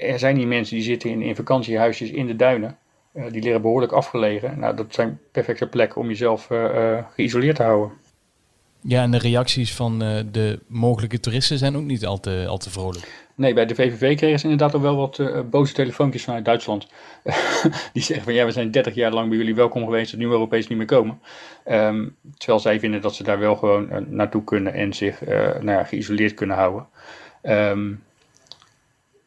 er 0.00 0.18
zijn 0.18 0.34
die 0.34 0.46
mensen 0.46 0.76
die 0.76 0.84
zitten 0.84 1.10
in, 1.10 1.22
in 1.22 1.36
vakantiehuisjes 1.36 2.10
in 2.10 2.26
de 2.26 2.36
duinen. 2.36 2.78
Uh, 3.14 3.24
die 3.30 3.42
liggen 3.42 3.62
behoorlijk 3.62 3.92
afgelegen. 3.92 4.58
Nou, 4.58 4.76
dat 4.76 4.94
zijn 4.94 5.18
perfecte 5.32 5.66
plekken 5.66 6.00
om 6.00 6.08
jezelf 6.08 6.50
uh, 6.50 6.64
uh, 6.64 6.98
geïsoleerd 7.14 7.56
te 7.56 7.62
houden. 7.62 7.92
Ja, 8.82 9.02
en 9.02 9.10
de 9.10 9.18
reacties 9.18 9.74
van 9.74 9.98
de 10.32 10.60
mogelijke 10.66 11.20
toeristen 11.20 11.58
zijn 11.58 11.76
ook 11.76 11.84
niet 11.84 12.06
al 12.06 12.20
te, 12.20 12.44
al 12.48 12.58
te 12.58 12.70
vrolijk. 12.70 13.28
Nee, 13.34 13.54
bij 13.54 13.66
de 13.66 13.74
VVV 13.74 14.16
kregen 14.16 14.38
ze 14.38 14.48
inderdaad 14.48 14.74
ook 14.74 14.82
wel 14.82 14.96
wat 14.96 15.50
boze 15.50 15.72
telefoontjes 15.72 16.24
vanuit 16.24 16.44
Duitsland. 16.44 16.86
die 17.92 18.02
zeggen 18.02 18.24
van 18.24 18.34
ja, 18.34 18.44
we 18.44 18.50
zijn 18.50 18.70
30 18.70 18.94
jaar 18.94 19.12
lang 19.12 19.28
bij 19.28 19.38
jullie 19.38 19.54
welkom 19.54 19.84
geweest, 19.84 20.10
dat 20.10 20.20
nu 20.20 20.26
Europees 20.26 20.68
niet 20.68 20.78
meer 20.78 20.86
komen. 20.86 21.20
Um, 21.66 22.16
terwijl 22.36 22.60
zij 22.60 22.80
vinden 22.80 23.00
dat 23.00 23.14
ze 23.14 23.22
daar 23.22 23.38
wel 23.38 23.56
gewoon 23.56 24.06
naartoe 24.08 24.44
kunnen 24.44 24.72
en 24.72 24.92
zich 24.92 25.20
nou 25.26 25.70
ja, 25.70 25.84
geïsoleerd 25.84 26.34
kunnen 26.34 26.56
houden. 26.56 26.86
Um, 27.42 28.02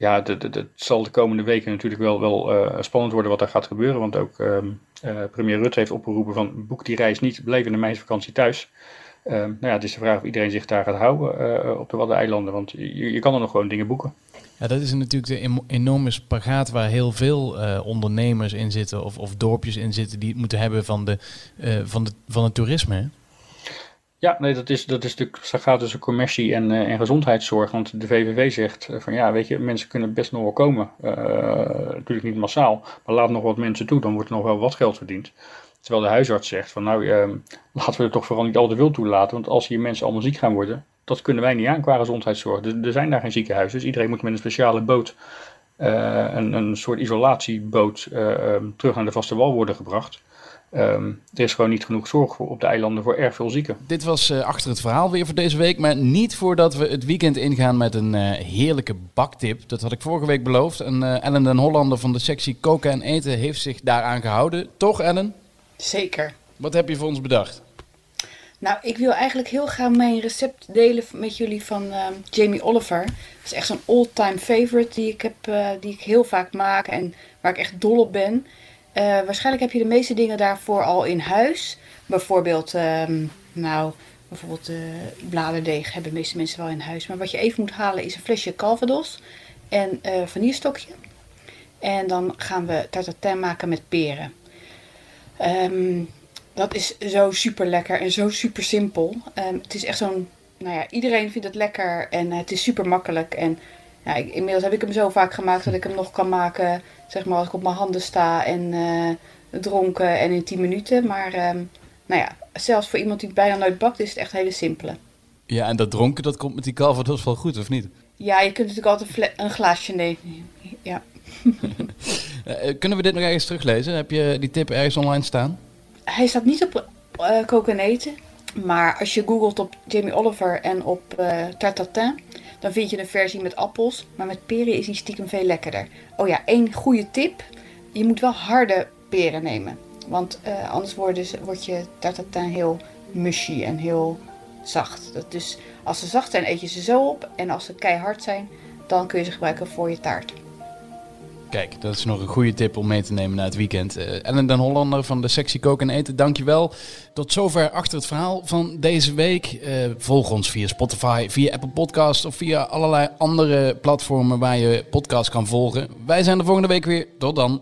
ja, 0.04 0.24
het 0.24 0.66
zal 0.76 1.04
de 1.04 1.10
komende 1.10 1.44
weken 1.44 1.72
natuurlijk 1.72 2.02
wel, 2.02 2.20
wel 2.20 2.54
uh, 2.54 2.82
spannend 2.82 3.14
worden 3.14 3.32
wat 3.32 3.42
er 3.42 3.48
gaat 3.48 3.68
gebeuren. 3.68 4.00
Want 4.00 4.16
ook 4.16 4.38
um, 4.38 4.80
uh, 5.06 5.24
premier 5.32 5.58
Rutte 5.58 5.80
heeft 5.80 5.92
opgeroepen 5.92 6.34
van 6.34 6.68
boek 6.68 6.86
die 6.86 6.96
reis 6.96 7.20
niet, 7.20 7.44
blijf 7.44 7.66
in 7.66 7.72
de 7.72 7.78
meivakantie 7.78 8.34
thuis. 8.34 8.70
Um, 9.26 9.34
nou 9.34 9.58
ja, 9.60 9.72
het 9.72 9.84
is 9.84 9.94
de 9.94 10.00
vraag 10.00 10.18
of 10.18 10.24
iedereen 10.24 10.52
zich 10.52 10.66
daar 10.66 10.84
gaat 10.84 10.96
houden 10.96 11.66
uh, 11.66 11.80
op 11.80 11.90
de 11.90 11.98
Waddeneilanden, 11.98 12.54
want 12.54 12.72
je, 12.72 13.12
je, 13.12 13.20
kan 13.20 13.34
er 13.34 13.40
nog 13.40 13.52
gewoon 13.52 13.68
dingen 13.68 13.88
boeken. 13.88 14.14
Ja, 14.60 14.68
dat 14.68 14.82
is 14.82 14.94
natuurlijk 14.94 15.42
de 15.42 15.62
enorme 15.68 16.12
spagaat 16.12 16.70
waar 16.70 16.90
heel 16.90 17.12
veel 17.12 17.58
ondernemers 17.86 18.54
in 18.54 18.72
zitten 18.72 19.04
of, 19.04 19.18
of 19.18 19.36
dorpjes 19.36 19.78
in 19.78 19.94
zitten 19.94 20.20
die 20.20 20.30
het 20.30 20.38
moeten 20.38 20.60
hebben 20.60 20.86
van, 20.86 21.06
de, 21.06 21.18
van, 21.84 22.04
de, 22.04 22.12
van 22.28 22.44
het 22.44 22.54
toerisme. 22.54 23.10
Ja, 24.24 24.36
nee, 24.40 24.54
dat 24.54 24.70
is, 24.70 24.86
dat 24.86 25.04
is 25.04 25.16
natuurlijk 25.16 25.46
gaat 25.46 25.80
tussen 25.80 26.00
commercie 26.00 26.54
en, 26.54 26.70
uh, 26.70 26.92
en 26.92 26.98
gezondheidszorg. 26.98 27.72
Want 27.72 28.02
de 28.02 28.08
VVV 28.08 28.52
zegt 28.52 28.88
uh, 28.92 29.00
van 29.00 29.14
ja, 29.14 29.32
weet 29.32 29.48
je, 29.48 29.60
mensen 29.60 29.88
kunnen 29.90 30.14
best 30.14 30.32
nog 30.32 30.42
wel 30.42 30.54
komen. 30.54 30.90
Uh, 31.04 31.12
natuurlijk 31.88 32.24
niet 32.24 32.36
massaal, 32.36 32.84
maar 33.06 33.16
laat 33.16 33.30
nog 33.30 33.44
wat 33.44 33.58
mensen 33.58 33.86
toe, 33.86 34.02
dan 34.02 34.14
wordt 34.14 34.30
er 34.30 34.36
nog 34.36 34.44
wel 34.44 34.60
wat 34.60 34.76
geld 34.76 34.98
verdiend. 34.98 35.32
Terwijl 35.80 36.04
de 36.04 36.12
huisarts 36.12 36.48
zegt 36.48 36.72
van 36.72 36.84
nou, 36.84 37.10
ehm, 37.10 37.36
laten 37.72 37.98
we 37.98 38.04
het 38.04 38.12
toch 38.12 38.26
vooral 38.26 38.46
niet 38.46 38.58
al 38.58 38.68
te 38.68 38.76
veel 38.76 38.92
toelaten. 38.92 39.34
Want 39.34 39.48
als 39.48 39.68
hier 39.68 39.80
mensen 39.80 40.04
allemaal 40.04 40.24
ziek 40.24 40.38
gaan 40.38 40.54
worden, 40.54 40.86
dat 41.04 41.22
kunnen 41.22 41.44
wij 41.44 41.54
niet 41.54 41.68
aan 41.68 41.82
qua 41.82 41.98
gezondheidszorg. 41.98 42.66
Er, 42.66 42.86
er 42.86 42.92
zijn 42.92 43.10
daar 43.10 43.22
geen 43.22 43.32
ziekenhuizen, 43.32 43.78
dus 43.78 43.88
iedereen 43.88 44.10
moet 44.10 44.22
met 44.22 44.32
een 44.32 44.38
speciale 44.38 44.82
boot, 44.82 45.16
een, 45.78 46.54
een 46.54 46.78
soort 46.78 47.00
isolatieboot, 47.00 48.08
um, 48.14 48.74
terug 48.78 48.96
naar 48.96 49.06
de 49.06 49.12
vaste 49.12 49.36
wal 49.36 49.54
worden 49.54 49.76
gebracht. 49.76 50.22
Um, 50.76 51.22
er 51.34 51.44
is 51.44 51.54
gewoon 51.54 51.70
niet 51.70 51.86
genoeg 51.86 52.08
zorg 52.08 52.36
voor 52.36 52.50
op 52.50 52.60
de 52.60 52.68
eilanden 52.68 53.04
voor 53.04 53.16
erg 53.16 53.36
veel 53.36 53.50
zieken. 53.50 53.78
Dit 53.88 54.04
was 54.04 54.30
uh, 54.30 54.40
achter 54.40 54.70
het 54.70 54.82
verhaal 54.82 55.12
weer 55.12 55.26
voor 55.26 55.36
deze 55.36 55.58
week. 55.58 55.80
Maar 55.80 55.96
niet 55.96 56.36
voordat 56.36 56.76
we 56.76 56.88
het 56.88 57.06
weekend 57.06 57.38
ingaan 57.38 57.78
met 57.78 57.96
een 57.96 58.14
uh, 58.14 58.32
heerlijke 58.32 58.96
baktip. 59.14 59.70
Dat 59.70 59.82
had 59.82 59.92
ik 59.92 60.02
vorige 60.02 60.26
week 60.26 60.44
beloofd. 60.44 60.80
En 60.80 61.02
uh, 61.02 61.24
Ellen 61.24 61.44
den 61.44 61.58
Hollander 61.58 61.98
van 61.98 62.14
de 62.14 62.20
sectie 62.20 62.58
Koken 62.60 62.92
en 62.92 63.02
Eten 63.02 63.38
heeft 63.38 63.62
zich 63.62 63.82
daaraan 63.82 64.22
gehouden. 64.22 64.68
Toch, 64.78 65.02
Ellen? 65.02 65.34
Zeker. 65.78 66.34
Wat 66.58 66.74
heb 66.74 66.90
je 66.90 66.96
voor 66.96 67.08
ons 67.08 67.22
bedacht? 67.22 67.62
Nou, 68.60 68.78
ik 68.82 68.98
wil 68.98 69.12
eigenlijk 69.12 69.48
heel 69.48 69.66
graag 69.66 69.92
mijn 69.92 70.20
recept 70.20 70.74
delen 70.74 71.04
met 71.12 71.38
jullie 71.38 71.64
van 71.64 71.84
uh, 71.84 72.06
Jamie 72.30 72.64
Oliver. 72.64 73.06
Dat 73.06 73.16
is 73.46 73.54
echt 73.54 73.68
zo'n 73.68 73.82
all-time 73.86 74.38
favorite 74.38 74.94
die 74.94 75.10
ik, 75.10 75.22
heb, 75.22 75.36
uh, 75.50 75.70
die 75.80 75.92
ik 75.92 76.02
heel 76.02 76.24
vaak 76.24 76.54
maak 76.54 76.88
en 76.88 77.14
waar 77.42 77.52
ik 77.52 77.58
echt 77.58 77.82
dol 77.82 78.00
op 78.00 78.12
ben. 78.12 78.46
Uh, 78.98 79.04
waarschijnlijk 79.04 79.64
heb 79.64 79.72
je 79.72 79.80
de 79.80 79.96
meeste 79.96 80.14
dingen 80.14 80.38
daarvoor 80.38 80.84
al 80.84 81.04
in 81.04 81.20
huis. 81.20 81.78
Bijvoorbeeld, 82.06 82.74
um, 82.74 83.32
nou, 83.54 83.94
bijvoorbeeld 84.28 84.70
bladerdeeg 85.30 85.94
hebben 85.94 86.12
de 86.12 86.18
meeste 86.18 86.38
mensen 86.38 86.60
wel 86.60 86.70
in 86.70 86.80
huis. 86.80 87.08
Maar 87.08 87.18
wat 87.18 87.32
je 87.32 87.38
even 87.38 87.62
moet 87.62 87.72
halen 87.72 88.04
is 88.04 88.16
een 88.16 88.22
flesje 88.22 88.56
Calvados 88.56 89.22
en 89.70 90.02
vanillestokje. 90.26 90.92
En 91.80 92.08
dan 92.08 92.34
gaan 92.38 92.66
we 92.66 92.88
tartatin 92.90 93.40
maken 93.40 93.70
met 93.70 93.82
peren. 93.90 94.34
Um, 95.42 96.10
dat 96.54 96.76
is 96.76 96.98
zo 96.98 97.32
super 97.32 97.66
lekker 97.66 98.02
en 98.02 98.12
zo 98.12 98.30
super 98.30 98.64
simpel. 98.64 99.16
Um, 99.36 99.60
het 99.62 99.74
is 99.74 99.86
echt 99.86 99.98
zo'n, 99.98 100.30
nou 100.58 100.76
ja, 100.76 100.90
iedereen 100.90 101.32
vindt 101.32 101.48
het 101.48 101.56
lekker 101.56 102.08
en 102.10 102.28
uh, 102.28 102.38
het 102.38 102.52
is 102.52 102.64
super 102.64 102.88
makkelijk. 102.88 103.34
En 103.34 103.60
ja, 104.06 104.16
ik, 104.16 104.34
inmiddels 104.34 104.64
heb 104.64 104.74
ik 104.74 104.82
hem 104.82 104.92
zo 104.92 105.10
vaak 105.10 105.34
gemaakt 105.34 105.66
dat 105.66 105.74
ik 105.74 105.84
hem 105.84 105.96
nog 105.96 106.12
kan 106.12 106.30
maken, 106.30 106.82
zeg 107.08 107.26
maar 107.26 107.38
als 107.38 107.48
ik 107.48 107.54
op 107.54 107.64
mijn 107.64 107.76
handen 107.76 108.02
sta 108.02 108.46
en 108.46 108.62
uh, 108.62 109.10
dronken 109.62 110.20
en 110.20 110.32
in 110.32 110.44
10 110.44 110.62
minuten. 110.62 111.08
Maar 111.08 111.50
um, 111.50 111.70
nou 112.06 112.22
ja, 112.22 112.36
zelfs 112.54 112.90
voor 112.90 113.00
iemand 113.00 113.20
die 113.20 113.34
bijna 113.34 113.56
nooit 113.56 113.78
bakt 113.78 114.00
is 114.00 114.10
het 114.10 114.18
echt 114.18 114.34
een 114.34 114.40
hele 114.40 114.52
simpele. 114.52 114.96
Ja, 115.46 115.68
en 115.68 115.76
dat 115.76 115.92
dronken, 115.92 116.24
dat 116.24 116.38
komt 116.38 116.56
met 116.56 116.64
die 116.64 116.74
calvados 116.74 117.24
wel 117.24 117.36
goed, 117.36 117.58
of 117.58 117.70
niet? 117.70 117.88
Ja, 118.16 118.42
je 118.42 118.52
kunt 118.52 118.68
natuurlijk 118.68 119.00
altijd 119.00 119.32
een 119.38 119.50
glaasje 119.50 119.96
nemen. 119.96 120.50
Ja. 120.82 121.02
uh, 121.44 122.74
kunnen 122.80 122.98
we 122.98 123.04
dit 123.04 123.14
nog 123.14 123.24
ergens 123.24 123.46
teruglezen? 123.46 123.94
Heb 123.94 124.12
je 124.12 124.38
die 124.40 124.52
tip 124.52 124.70
ergens 124.70 124.98
online 124.98 125.24
staan? 125.24 125.60
Hij 126.04 126.28
staat 126.28 126.46
niet 126.46 126.64
op 126.64 126.88
uh, 127.20 127.46
koken 127.46 127.74
en 127.74 127.80
eten. 127.80 128.16
Maar 128.64 128.98
als 129.00 129.14
je 129.14 129.24
googelt 129.26 129.60
op 129.60 129.76
Jamie 129.88 130.14
Oliver 130.14 130.62
en 130.62 130.84
op 130.84 131.02
uh, 131.20 131.46
tartatin, 131.58 132.20
dan 132.64 132.72
vind 132.72 132.90
je 132.90 133.00
een 133.00 133.08
versie 133.08 133.42
met 133.42 133.56
appels. 133.56 134.06
Maar 134.16 134.28
met 134.28 134.46
peren 134.46 134.74
is 134.74 134.86
die 134.86 134.96
stiekem 134.96 135.28
veel 135.28 135.44
lekkerder. 135.44 135.88
Oh 136.18 136.28
ja, 136.28 136.42
één 136.46 136.74
goede 136.74 137.12
tip. 137.12 137.44
Je 137.92 138.06
moet 138.06 138.20
wel 138.20 138.32
harde 138.32 138.88
peren 139.10 139.44
nemen. 139.44 139.78
Want 140.08 140.40
uh, 140.48 140.72
anders 140.72 140.96
wordt, 140.96 141.16
dus, 141.16 141.34
wordt 141.44 141.66
je 141.66 141.84
tartatin 142.00 142.44
heel 142.44 142.78
mushy 143.12 143.64
en 143.64 143.78
heel 143.78 144.20
zacht. 144.64 145.14
Dat 145.14 145.32
dus 145.32 145.58
als 145.84 146.00
ze 146.00 146.06
zacht 146.06 146.32
zijn, 146.32 146.48
eet 146.48 146.62
je 146.62 146.68
ze 146.68 146.82
zo 146.82 147.08
op. 147.08 147.30
En 147.36 147.50
als 147.50 147.66
ze 147.66 147.76
keihard 147.76 148.24
zijn, 148.24 148.50
dan 148.88 149.08
kun 149.08 149.20
je 149.20 149.26
ze 149.26 149.32
gebruiken 149.32 149.68
voor 149.68 149.90
je 149.90 150.00
taart. 150.00 150.34
Kijk, 151.54 151.82
dat 151.82 151.96
is 151.96 152.06
nog 152.06 152.20
een 152.20 152.28
goede 152.28 152.54
tip 152.54 152.78
om 152.78 152.88
mee 152.88 153.02
te 153.02 153.14
nemen 153.14 153.36
naar 153.36 153.46
het 153.46 153.56
weekend. 153.56 153.98
Uh, 153.98 154.26
Ellen 154.26 154.46
den 154.46 154.60
Hollander 154.60 155.04
van 155.04 155.22
de 155.22 155.28
sectie 155.28 155.60
Koken 155.60 155.90
en 155.90 155.96
Eten, 155.96 156.16
dankjewel. 156.16 156.74
Tot 157.14 157.32
zover 157.32 157.70
achter 157.70 157.98
het 157.98 158.08
verhaal 158.08 158.42
van 158.46 158.78
deze 158.80 159.14
week. 159.14 159.60
Uh, 159.64 159.70
volg 159.98 160.32
ons 160.32 160.52
via 160.52 160.68
Spotify, 160.68 161.26
via 161.30 161.54
Apple 161.54 161.70
Podcasts 161.70 162.26
of 162.26 162.36
via 162.36 162.62
allerlei 162.62 163.08
andere 163.18 163.76
platformen 163.76 164.40
waar 164.40 164.58
je 164.58 164.86
podcast 164.90 165.30
kan 165.30 165.48
volgen. 165.48 165.88
Wij 166.06 166.24
zijn 166.24 166.38
de 166.38 166.44
volgende 166.44 166.68
week 166.68 166.86
weer. 166.86 167.08
Tot 167.18 167.36
dan. 167.36 167.62